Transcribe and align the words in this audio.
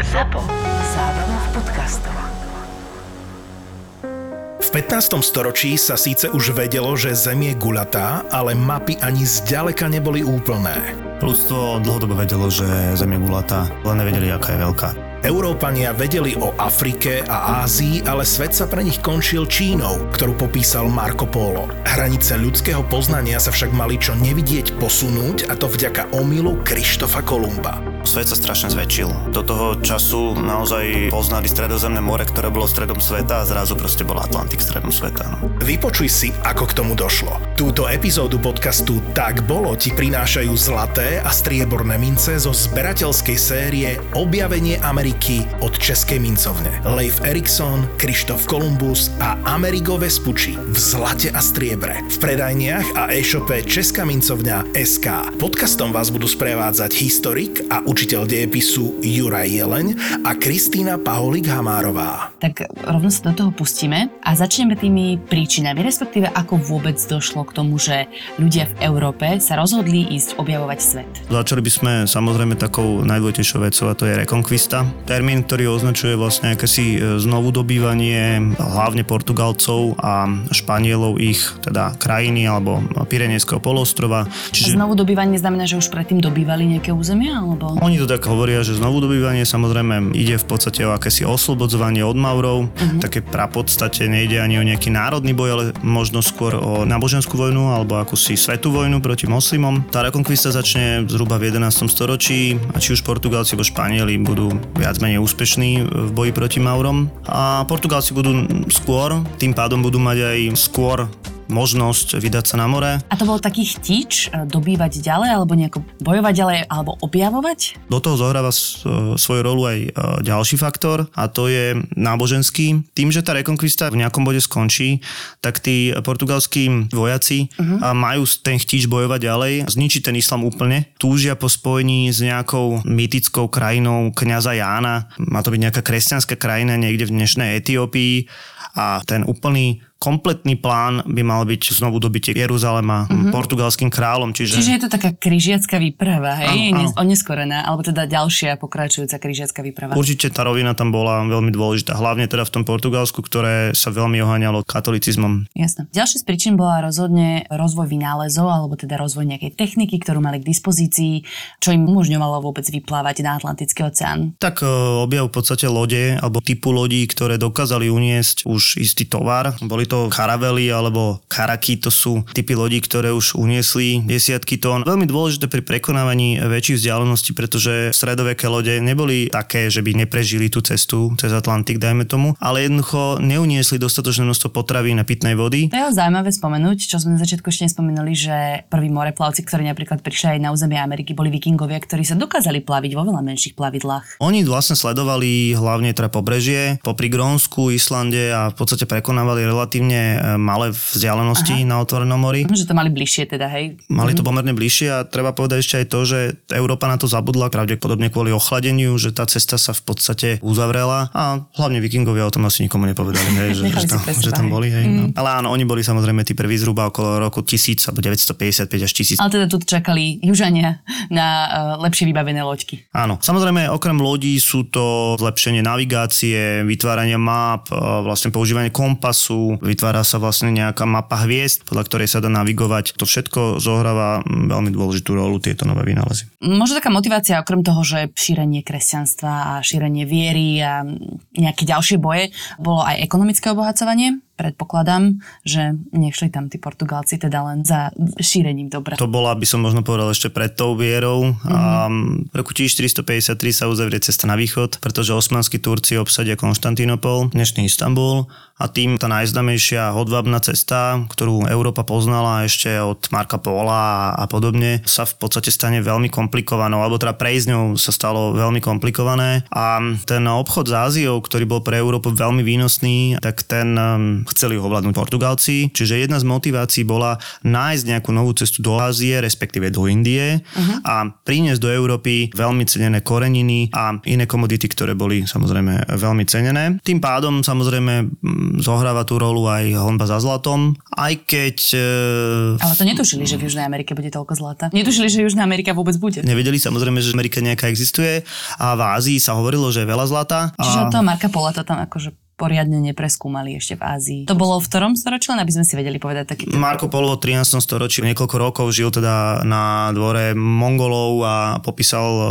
ZAPO. 0.00 0.40
Zábrná 0.96 1.36
v 1.36 1.48
podcastov. 1.52 2.16
V 4.64 4.68
15. 4.72 5.20
storočí 5.20 5.76
sa 5.76 6.00
síce 6.00 6.32
už 6.32 6.56
vedelo, 6.56 6.96
že 6.96 7.12
Zem 7.12 7.44
je 7.44 7.52
guľatá, 7.52 8.24
ale 8.32 8.56
mapy 8.56 8.96
ani 9.04 9.28
zďaleka 9.28 9.92
neboli 9.92 10.24
úplné. 10.24 10.96
Ľudstvo 11.20 11.84
dlhodobo 11.84 12.16
vedelo, 12.16 12.48
že 12.48 12.64
Zem 12.96 13.12
je 13.12 13.20
gulatá, 13.20 13.68
len 13.84 14.00
nevedeli, 14.00 14.32
aká 14.32 14.56
je 14.56 14.62
veľká. 14.64 14.88
Európania 15.28 15.92
vedeli 15.92 16.40
o 16.40 16.56
Afrike 16.56 17.20
a 17.28 17.60
Ázii, 17.60 18.00
ale 18.08 18.24
svet 18.24 18.56
sa 18.56 18.64
pre 18.64 18.80
nich 18.80 18.96
končil 19.04 19.44
Čínou, 19.44 20.08
ktorú 20.08 20.40
popísal 20.40 20.88
Marco 20.88 21.28
Polo. 21.28 21.68
Hranice 21.84 22.40
ľudského 22.40 22.80
poznania 22.88 23.36
sa 23.36 23.52
však 23.52 23.76
mali 23.76 24.00
čo 24.00 24.16
nevidieť 24.16 24.72
posunúť 24.80 25.52
a 25.52 25.54
to 25.54 25.68
vďaka 25.68 26.16
omylu 26.16 26.64
Krištofa 26.64 27.20
Kolumba. 27.28 27.91
Svet 28.02 28.28
sa 28.28 28.36
strašne 28.36 28.68
zväčšil. 28.74 29.30
Do 29.30 29.46
toho 29.46 29.78
času 29.78 30.34
naozaj 30.34 31.14
poznali 31.14 31.46
stredozemné 31.46 32.02
more, 32.02 32.26
ktoré 32.26 32.50
bolo 32.50 32.66
stredom 32.66 32.98
sveta 32.98 33.42
a 33.42 33.48
zrazu 33.48 33.78
proste 33.78 34.02
bol 34.02 34.18
Atlantik 34.18 34.58
stredom 34.58 34.90
sveta. 34.90 35.38
No. 35.38 35.48
Vypočuj 35.62 36.08
si, 36.10 36.28
ako 36.42 36.66
k 36.66 36.76
tomu 36.82 36.92
došlo. 36.98 37.38
Túto 37.54 37.86
epizódu 37.86 38.42
podcastu 38.42 38.98
Tak 39.14 39.46
bolo 39.46 39.78
ti 39.78 39.94
prinášajú 39.94 40.50
zlaté 40.58 41.22
a 41.22 41.30
strieborné 41.30 41.94
mince 41.96 42.34
zo 42.42 42.50
zberateľskej 42.50 43.38
série 43.38 43.88
Objavenie 44.18 44.82
Ameriky 44.82 45.46
od 45.62 45.78
Českej 45.78 46.18
mincovne. 46.18 46.74
Leif 46.82 47.22
Erikson, 47.22 47.86
Krištof 48.02 48.50
Kolumbus 48.50 49.14
a 49.22 49.38
Amerigo 49.46 49.94
Vespucci 49.94 50.58
v 50.58 50.76
zlate 50.76 51.30
a 51.30 51.38
striebre. 51.38 52.02
V 52.10 52.16
predajniach 52.18 52.98
a 52.98 53.14
e-shope 53.14 53.62
Česká 53.62 54.02
mincovňa 54.02 54.74
SK. 54.74 55.38
Podcastom 55.38 55.94
vás 55.94 56.10
budú 56.10 56.26
sprevádzať 56.26 56.90
historik 56.98 57.62
a 57.70 57.84
učiteľ 57.92 58.24
dejepisu 58.24 59.04
Juraj 59.04 59.52
Jeleň 59.52 59.86
a 60.24 60.32
Kristýna 60.32 60.96
Paholik 60.96 61.44
Hamárová. 61.44 62.32
Tak 62.40 62.64
rovno 62.88 63.12
sa 63.12 63.28
do 63.28 63.36
toho 63.36 63.50
pustíme 63.52 64.08
a 64.24 64.32
začneme 64.32 64.80
tými 64.80 65.20
príčinami, 65.20 65.84
respektíve 65.84 66.32
ako 66.32 66.56
vôbec 66.56 66.96
došlo 66.96 67.44
k 67.44 67.52
tomu, 67.52 67.76
že 67.76 68.08
ľudia 68.40 68.72
v 68.72 68.88
Európe 68.88 69.36
sa 69.44 69.60
rozhodli 69.60 70.08
ísť 70.08 70.40
objavovať 70.40 70.78
svet. 70.80 71.12
Začali 71.28 71.60
by 71.60 71.68
sme 71.70 71.92
samozrejme 72.08 72.56
takou 72.56 73.04
najdôležitejšou 73.04 73.60
vecou 73.60 73.86
a 73.92 73.98
to 73.98 74.08
je 74.08 74.16
rekonquista. 74.24 74.88
Termín, 75.04 75.44
ktorý 75.44 75.76
označuje 75.76 76.16
vlastne 76.16 76.56
akési 76.56 76.96
e, 76.96 77.20
znovu 77.20 77.52
dobývanie 77.52 78.56
hlavne 78.56 79.04
Portugalcov 79.04 80.00
a 80.00 80.32
Španielov 80.48 81.20
ich 81.20 81.44
teda 81.60 81.92
krajiny 82.00 82.48
alebo 82.48 82.80
Pirenejského 83.04 83.60
polostrova. 83.60 84.24
Čiže... 84.48 84.80
Znovu 84.80 84.96
dobývanie 84.96 85.36
znamená, 85.36 85.68
že 85.68 85.76
už 85.76 85.92
predtým 85.92 86.24
dobývali 86.24 86.64
nejaké 86.78 86.88
územia? 86.96 87.36
Alebo... 87.36 87.81
Oni 87.82 87.98
to 87.98 88.06
tak 88.06 88.22
hovoria, 88.30 88.62
že 88.62 88.78
znovu 88.78 89.02
dobývanie 89.02 89.42
samozrejme 89.42 90.14
ide 90.14 90.38
v 90.38 90.46
podstate 90.46 90.86
o 90.86 90.94
akési 90.94 91.26
oslobodzovanie 91.26 92.06
od 92.06 92.14
Maurov. 92.14 92.70
Uh-huh. 92.70 93.02
Také 93.02 93.26
prapodstate 93.26 94.06
nejde 94.06 94.38
ani 94.38 94.62
o 94.62 94.64
nejaký 94.64 94.94
národný 94.94 95.34
boj, 95.34 95.50
ale 95.50 95.64
možno 95.82 96.22
skôr 96.22 96.54
o 96.54 96.86
náboženskú 96.86 97.34
vojnu 97.34 97.74
alebo 97.74 97.98
akúsi 97.98 98.38
svetú 98.38 98.70
vojnu 98.70 99.02
proti 99.02 99.26
moslimom. 99.26 99.82
Tá 99.90 100.06
rekonkvista 100.06 100.54
začne 100.54 101.10
zhruba 101.10 101.42
v 101.42 101.50
11. 101.50 101.90
storočí 101.90 102.54
a 102.70 102.78
či 102.78 102.94
už 102.94 103.02
Portugálci 103.02 103.58
alebo 103.58 103.66
Španieli 103.66 104.14
budú 104.22 104.54
viac 104.78 105.02
menej 105.02 105.18
úspešní 105.18 105.82
v 105.82 106.10
boji 106.14 106.30
proti 106.30 106.62
Maurom 106.62 107.10
a 107.26 107.66
Portugálci 107.66 108.14
budú 108.14 108.46
skôr, 108.70 109.18
tým 109.42 109.58
pádom 109.58 109.82
budú 109.82 109.98
mať 109.98 110.22
aj 110.22 110.38
skôr 110.54 111.10
možnosť 111.52 112.16
vydať 112.18 112.44
sa 112.48 112.56
na 112.56 112.66
more. 112.66 112.98
A 112.98 113.14
to 113.14 113.28
bol 113.28 113.36
taký 113.36 113.68
chtič 113.68 114.32
e, 114.32 114.48
dobývať 114.48 115.04
ďalej, 115.04 115.30
alebo 115.36 115.52
nejako 115.52 115.84
bojovať 116.00 116.34
ďalej, 116.34 116.58
alebo 116.66 116.96
objavovať? 117.04 117.76
Do 117.92 118.00
toho 118.00 118.16
zohráva 118.16 118.50
svoju 118.52 119.42
rolu 119.44 119.62
aj 119.68 119.78
e, 119.78 119.88
ďalší 120.24 120.56
faktor 120.56 121.06
a 121.12 121.28
to 121.28 121.52
je 121.52 121.76
náboženský. 121.94 122.82
Tým, 122.96 123.12
že 123.12 123.20
tá 123.20 123.36
rekonkvista 123.36 123.92
v 123.92 124.00
nejakom 124.02 124.24
bode 124.24 124.40
skončí, 124.40 125.04
tak 125.44 125.60
tí 125.60 125.92
portugalskí 126.00 126.88
vojaci 126.90 127.52
uh-huh. 127.52 127.92
majú 127.92 128.24
ten 128.40 128.56
chtič 128.56 128.88
bojovať 128.88 129.20
ďalej, 129.20 129.54
zničiť 129.68 130.02
ten 130.08 130.16
islam 130.16 130.48
úplne. 130.48 130.88
Túžia 130.96 131.36
po 131.36 131.52
spojení 131.52 132.08
s 132.08 132.24
nejakou 132.24 132.80
mýtickou 132.86 133.52
krajinou 133.52 134.14
kňaza 134.16 134.56
Jána. 134.56 135.12
Má 135.20 135.44
to 135.44 135.52
byť 135.52 135.60
nejaká 135.60 135.82
kresťanská 135.84 136.34
krajina 136.40 136.80
niekde 136.80 137.04
v 137.04 137.14
dnešnej 137.20 137.60
Etiópii 137.60 138.26
a 138.72 139.04
ten 139.04 139.26
úplný 139.26 139.84
kompletný 140.02 140.58
plán 140.58 141.06
by 141.06 141.22
mal 141.22 141.46
byť 141.46 141.78
znovu 141.78 142.02
dobitie 142.02 142.34
Jeruzalema 142.34 143.06
mm-hmm. 143.06 143.30
portugalským 143.30 143.86
kráľom. 143.86 144.34
Čiže... 144.34 144.58
čiže 144.58 144.74
je 144.74 144.82
to 144.82 144.90
taká 144.90 145.14
križiacká 145.14 145.78
výprava, 145.78 146.42
hej? 146.42 146.74
Áno, 146.74 146.90
áno. 146.90 147.06
Oneskorená, 147.06 147.62
alebo 147.62 147.86
teda 147.86 148.10
ďalšia 148.10 148.58
pokračujúca 148.58 149.22
križiacká 149.22 149.62
výprava. 149.62 149.94
Určite 149.94 150.34
tá 150.34 150.42
rovina 150.42 150.74
tam 150.74 150.90
bola 150.90 151.22
veľmi 151.22 151.54
dôležitá, 151.54 151.94
hlavne 151.94 152.26
teda 152.26 152.42
v 152.42 152.50
tom 152.50 152.64
Portugalsku, 152.66 153.22
ktoré 153.22 153.70
sa 153.78 153.94
veľmi 153.94 154.18
oháňalo 154.26 154.66
katolicizmom. 154.66 155.46
Jasné. 155.54 155.86
Ďalšia 155.94 156.18
z 156.18 156.24
príčin 156.26 156.54
bola 156.58 156.82
rozhodne 156.82 157.46
rozvoj 157.46 157.86
vynálezov, 157.86 158.50
alebo 158.50 158.74
teda 158.74 158.98
rozvoj 158.98 159.22
nejakej 159.30 159.54
techniky, 159.54 160.02
ktorú 160.02 160.18
mali 160.18 160.42
k 160.42 160.50
dispozícii, 160.50 161.22
čo 161.62 161.70
im 161.70 161.86
umožňovalo 161.86 162.42
vôbec 162.42 162.66
vyplávať 162.66 163.22
na 163.22 163.38
Atlantický 163.38 163.86
oceán. 163.86 164.34
Tak 164.42 164.64
e, 164.64 164.66
objav 165.06 165.30
v 165.30 165.34
podstate 165.38 165.70
lode, 165.70 166.18
alebo 166.18 166.42
typu 166.42 166.74
lodí, 166.74 167.06
ktoré 167.06 167.38
dokázali 167.38 167.86
uniesť 167.86 168.48
už 168.48 168.82
istý 168.82 169.06
tovar. 169.06 169.54
Boli 169.62 169.91
to 169.92 170.08
karavely 170.08 170.72
alebo 170.72 171.20
karaky, 171.28 171.76
to 171.76 171.92
sú 171.92 172.24
typy 172.32 172.56
lodí, 172.56 172.80
ktoré 172.80 173.12
už 173.12 173.36
uniesli 173.36 174.00
desiatky 174.00 174.56
tón. 174.56 174.88
Veľmi 174.88 175.04
dôležité 175.04 175.52
pri 175.52 175.60
prekonávaní 175.60 176.40
väčších 176.40 176.80
vzdialeností, 176.80 177.36
pretože 177.36 177.92
stredoveké 177.92 178.48
lode 178.48 178.72
neboli 178.80 179.28
také, 179.28 179.68
že 179.68 179.84
by 179.84 180.08
neprežili 180.08 180.48
tú 180.48 180.64
cestu 180.64 181.12
cez 181.20 181.28
Atlantik, 181.28 181.76
dajme 181.76 182.08
tomu, 182.08 182.32
ale 182.40 182.64
jednoducho 182.64 183.20
neuniesli 183.20 183.76
dostatočné 183.76 184.24
množstvo 184.24 184.48
potravy 184.48 184.96
na 184.96 185.04
pitnej 185.04 185.36
vody. 185.36 185.68
To 185.68 185.76
je 185.76 185.92
zaujímavé 185.92 186.32
spomenúť, 186.32 186.78
čo 186.88 186.96
sme 186.96 187.18
na 187.18 187.20
začiatku 187.20 187.52
ešte 187.52 187.68
nespomenuli, 187.68 188.12
že 188.16 188.36
prví 188.72 188.88
moreplavci, 188.88 189.44
ktorí 189.44 189.68
napríklad 189.68 190.00
prišli 190.00 190.38
aj 190.38 190.40
na 190.40 190.56
územie 190.56 190.80
Ameriky, 190.80 191.12
boli 191.12 191.28
vikingovia, 191.28 191.82
ktorí 191.82 192.06
sa 192.06 192.16
dokázali 192.16 192.64
plaviť 192.64 192.92
vo 192.96 193.04
veľa 193.04 193.20
menších 193.20 193.58
plavidlách. 193.58 194.22
Oni 194.24 194.40
vlastne 194.46 194.78
sledovali 194.78 195.52
hlavne 195.52 195.92
teda 195.92 196.08
pobrežie, 196.08 196.80
popri 196.80 197.10
Grónsku, 197.10 197.74
Islande 197.74 198.30
a 198.30 198.48
v 198.48 198.56
podstate 198.56 198.86
prekonávali 198.86 199.42
relatívne 199.42 199.81
relatívne 199.82 200.02
e, 200.16 200.38
malé 200.38 200.66
vzdialenosti 200.70 201.54
Aha. 201.62 201.68
na 201.68 201.76
otvorenom 201.82 202.18
mori. 202.20 202.46
Že 202.46 202.70
to 202.70 202.74
mali 202.74 202.90
bližšie 202.94 203.24
teda, 203.26 203.46
hej? 203.50 203.76
Mali 203.90 204.14
to 204.14 204.22
mhm. 204.22 204.28
pomerne 204.30 204.52
bližšie 204.54 204.88
a 204.92 204.98
treba 205.02 205.34
povedať 205.34 205.58
ešte 205.62 205.74
aj 205.82 205.86
to, 205.90 205.98
že 206.06 206.18
Európa 206.54 206.86
na 206.86 206.96
to 206.96 207.10
zabudla 207.10 207.50
pravdepodobne 207.50 208.08
kvôli 208.12 208.30
ochladeniu, 208.30 208.94
že 208.96 209.10
tá 209.10 209.26
cesta 209.26 209.58
sa 209.58 209.74
v 209.74 209.82
podstate 209.82 210.28
uzavrela 210.44 211.10
a 211.12 211.42
hlavne 211.58 211.82
vikingovia 211.82 212.28
o 212.28 212.32
tom 212.32 212.46
asi 212.46 212.64
nikomu 212.64 212.86
nepovedali, 212.86 213.30
hej, 213.42 213.50
že, 213.58 213.64
že, 213.74 213.88
tam, 213.90 214.00
že 214.06 214.30
tam 214.30 214.46
boli. 214.52 214.70
Hej, 214.70 214.86
mm. 214.86 214.94
no. 214.94 215.04
Ale 215.18 215.42
áno, 215.42 215.48
oni 215.50 215.64
boli 215.66 215.82
samozrejme 215.82 216.22
tí 216.22 216.36
prví 216.36 216.54
zhruba 216.60 216.88
okolo 216.92 217.18
roku 217.18 217.42
1000 217.42 217.90
alebo 217.90 218.00
955 218.04 218.86
až 218.86 218.92
1000. 219.18 219.22
Ale 219.22 219.30
teda 219.32 219.46
tu 219.50 219.56
čakali 219.62 220.22
južania 220.22 220.84
na 221.08 221.26
uh, 221.26 221.48
lepšie 221.82 222.06
vybavené 222.08 222.44
loďky. 222.44 222.86
Áno, 222.94 223.18
samozrejme 223.18 223.68
okrem 223.72 223.98
lodí 223.98 224.36
sú 224.38 224.68
to 224.68 225.16
zlepšenie 225.18 225.64
navigácie, 225.64 226.62
vytváranie 226.66 227.16
map, 227.16 227.68
uh, 227.72 228.04
vlastne 228.04 228.30
používanie 228.30 228.70
kompasu, 228.70 229.56
vytvára 229.72 230.04
sa 230.04 230.20
vlastne 230.20 230.52
nejaká 230.52 230.84
mapa 230.84 231.24
hviezd, 231.24 231.64
podľa 231.64 231.88
ktorej 231.88 232.08
sa 232.12 232.20
dá 232.20 232.28
navigovať. 232.28 232.94
To 233.00 233.08
všetko 233.08 233.58
zohráva 233.58 234.20
mm, 234.20 234.52
veľmi 234.52 234.70
dôležitú 234.70 235.16
rolu 235.16 235.40
tieto 235.40 235.64
nové 235.64 235.88
vynálezy. 235.88 236.28
Možno 236.44 236.76
taká 236.76 236.92
motivácia, 236.92 237.40
okrem 237.40 237.64
toho, 237.64 237.80
že 237.80 238.12
šírenie 238.12 238.60
kresťanstva 238.60 239.56
a 239.56 239.64
šírenie 239.64 240.04
viery 240.04 240.60
a 240.60 240.84
nejaké 241.32 241.64
ďalšie 241.64 241.96
boje, 241.96 242.30
bolo 242.60 242.84
aj 242.84 243.00
ekonomické 243.00 243.48
obohacovanie 243.48 244.20
predpokladám, 244.42 245.22
že 245.46 245.78
nešli 245.94 246.32
tam 246.32 246.50
tí 246.50 246.58
Portugálci 246.58 247.20
teda 247.20 247.46
len 247.46 247.62
za 247.62 247.94
šírením 248.18 248.66
dobra. 248.66 248.98
To 248.98 249.06
bola, 249.06 249.38
by 249.38 249.46
som 249.46 249.62
možno 249.62 249.86
povedal, 249.86 250.10
ešte 250.10 250.34
pred 250.34 250.50
tou 250.58 250.74
vierou. 250.74 251.30
Mm-hmm. 251.30 251.52
A 251.52 251.86
v 252.26 252.34
roku 252.34 252.50
1453 252.50 253.38
sa 253.54 253.70
uzavrie 253.70 254.02
cesta 254.02 254.26
na 254.26 254.34
východ, 254.34 254.82
pretože 254.82 255.14
osmanskí 255.14 255.62
Turci 255.62 255.94
obsadia 255.94 256.34
Konštantinopol, 256.34 257.30
dnešný 257.30 257.70
Istanbul 257.70 258.26
a 258.62 258.70
tým 258.70 258.94
tá 258.94 259.10
najznamejšia 259.10 259.90
hodvábna 259.90 260.38
cesta, 260.38 261.02
ktorú 261.10 261.50
Európa 261.50 261.82
poznala 261.82 262.46
ešte 262.46 262.70
od 262.78 263.02
Marka 263.10 263.42
Pola 263.42 264.14
a 264.14 264.24
podobne, 264.30 264.78
sa 264.86 265.02
v 265.02 265.18
podstate 265.18 265.50
stane 265.50 265.82
veľmi 265.82 266.06
komplikovanou, 266.06 266.78
alebo 266.78 267.02
teda 267.02 267.18
prejsť 267.18 267.46
ňou 267.50 267.64
sa 267.74 267.90
stalo 267.90 268.30
veľmi 268.38 268.62
komplikované 268.62 269.42
a 269.50 269.82
ten 270.06 270.22
obchod 270.30 270.70
s 270.70 270.74
Áziou, 270.78 271.18
ktorý 271.18 271.44
bol 271.50 271.60
pre 271.66 271.82
Európu 271.82 272.14
veľmi 272.14 272.46
výnosný, 272.46 273.18
tak 273.18 273.42
ten 273.42 273.74
um, 273.74 274.22
chceli 274.30 274.54
ovládnuť 274.54 274.94
Portugalci, 274.94 275.74
čiže 275.74 275.98
jedna 275.98 276.22
z 276.22 276.28
motivácií 276.30 276.86
bola 276.86 277.18
nájsť 277.42 277.84
nejakú 277.90 278.14
novú 278.14 278.30
cestu 278.38 278.62
do 278.62 278.78
Ázie, 278.78 279.18
respektíve 279.18 279.74
do 279.74 279.90
Indie 279.90 280.38
uh-huh. 280.38 280.78
a 280.86 280.94
priniesť 281.10 281.58
do 281.58 281.70
Európy 281.74 282.30
veľmi 282.30 282.62
cenené 282.70 283.02
koreniny 283.02 283.74
a 283.74 283.98
iné 284.06 284.30
komodity, 284.30 284.70
ktoré 284.70 284.94
boli 284.94 285.26
samozrejme 285.26 285.98
veľmi 285.98 286.24
cenené. 286.30 286.78
Tým 286.86 287.02
pádom 287.02 287.42
samozrejme 287.42 288.22
zohráva 288.60 289.08
tú 289.08 289.16
rolu 289.16 289.48
aj 289.48 289.72
honba 289.78 290.04
za 290.04 290.20
zlatom, 290.20 290.76
aj 290.92 291.24
keď... 291.24 291.56
E... 291.72 291.88
Ale 292.60 292.74
to 292.76 292.84
netušili, 292.84 293.24
že 293.24 293.40
v 293.40 293.48
Južnej 293.48 293.64
Amerike 293.64 293.96
bude 293.96 294.12
toľko 294.12 294.32
zlata. 294.36 294.64
Netušili, 294.74 295.08
že 295.08 295.24
Južná 295.24 295.46
Amerika 295.46 295.72
vôbec 295.72 295.96
bude. 295.96 296.20
Nevedeli 296.20 296.60
samozrejme, 296.60 297.00
že 297.00 297.16
Amerika 297.16 297.40
nejaká 297.40 297.72
existuje 297.72 298.20
a 298.60 298.76
v 298.76 298.82
Ázii 298.82 299.18
sa 299.22 299.38
hovorilo, 299.38 299.72
že 299.72 299.84
je 299.84 299.88
veľa 299.88 300.04
zlata. 300.08 300.52
Čiže 300.60 300.78
a... 300.78 300.82
od 300.84 300.92
toho 300.92 301.04
Marka 301.04 301.28
Pola 301.32 301.56
to 301.56 301.64
tam 301.64 301.80
akože 301.80 302.21
poriadne 302.36 302.80
nepreskúmali 302.82 303.56
ešte 303.56 303.78
v 303.78 303.82
Ázii. 303.82 304.22
To 304.26 304.34
bolo 304.34 304.58
v 304.58 304.66
ktorom 304.66 304.92
storočí, 304.98 305.30
len 305.30 305.40
aby 305.40 305.52
sme 305.52 305.64
si 305.64 305.74
vedeli 305.78 305.98
povedať 306.00 306.24
taký... 306.34 306.44
Marko 306.52 306.90
Polo 306.90 307.14
v 307.14 307.38
13. 307.38 307.62
storočí 307.62 308.02
niekoľko 308.02 308.36
rokov 308.40 308.66
žil 308.74 308.90
teda 308.90 309.46
na 309.46 309.94
dvore 309.94 310.34
Mongolov 310.34 311.12
a 311.22 311.36
popísal 311.62 312.08
um, 312.10 312.22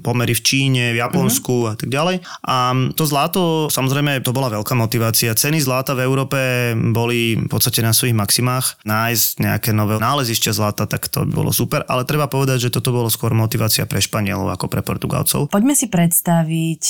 pomery 0.00 0.32
v 0.32 0.42
Číne, 0.42 0.84
v 0.94 1.00
Japonsku 1.02 1.66
uh-huh. 1.66 1.72
a 1.72 1.74
tak 1.76 1.90
ďalej. 1.90 2.24
A 2.46 2.72
to 2.94 3.04
zlato, 3.04 3.68
samozrejme, 3.68 4.22
to 4.24 4.32
bola 4.32 4.48
veľká 4.48 4.72
motivácia. 4.78 5.36
Ceny 5.36 5.60
zlata 5.60 5.92
v 5.92 6.04
Európe 6.06 6.38
boli 6.74 7.36
v 7.36 7.48
podstate 7.50 7.84
na 7.84 7.92
svojich 7.92 8.16
maximách. 8.16 8.80
Nájsť 8.86 9.28
nejaké 9.42 9.70
nové 9.76 10.00
nálezište 10.00 10.54
zlata, 10.54 10.88
tak 10.88 11.10
to 11.12 11.26
by 11.28 11.32
bolo 11.44 11.50
super, 11.52 11.84
ale 11.90 12.08
treba 12.08 12.30
povedať, 12.30 12.68
že 12.68 12.72
toto 12.72 12.94
bolo 12.94 13.10
skôr 13.12 13.34
motivácia 13.36 13.84
pre 13.84 14.00
Španielov 14.00 14.48
ako 14.54 14.66
pre 14.70 14.80
Portugalcov. 14.80 15.52
Poďme 15.52 15.76
si 15.76 15.90
predstaviť 15.90 16.84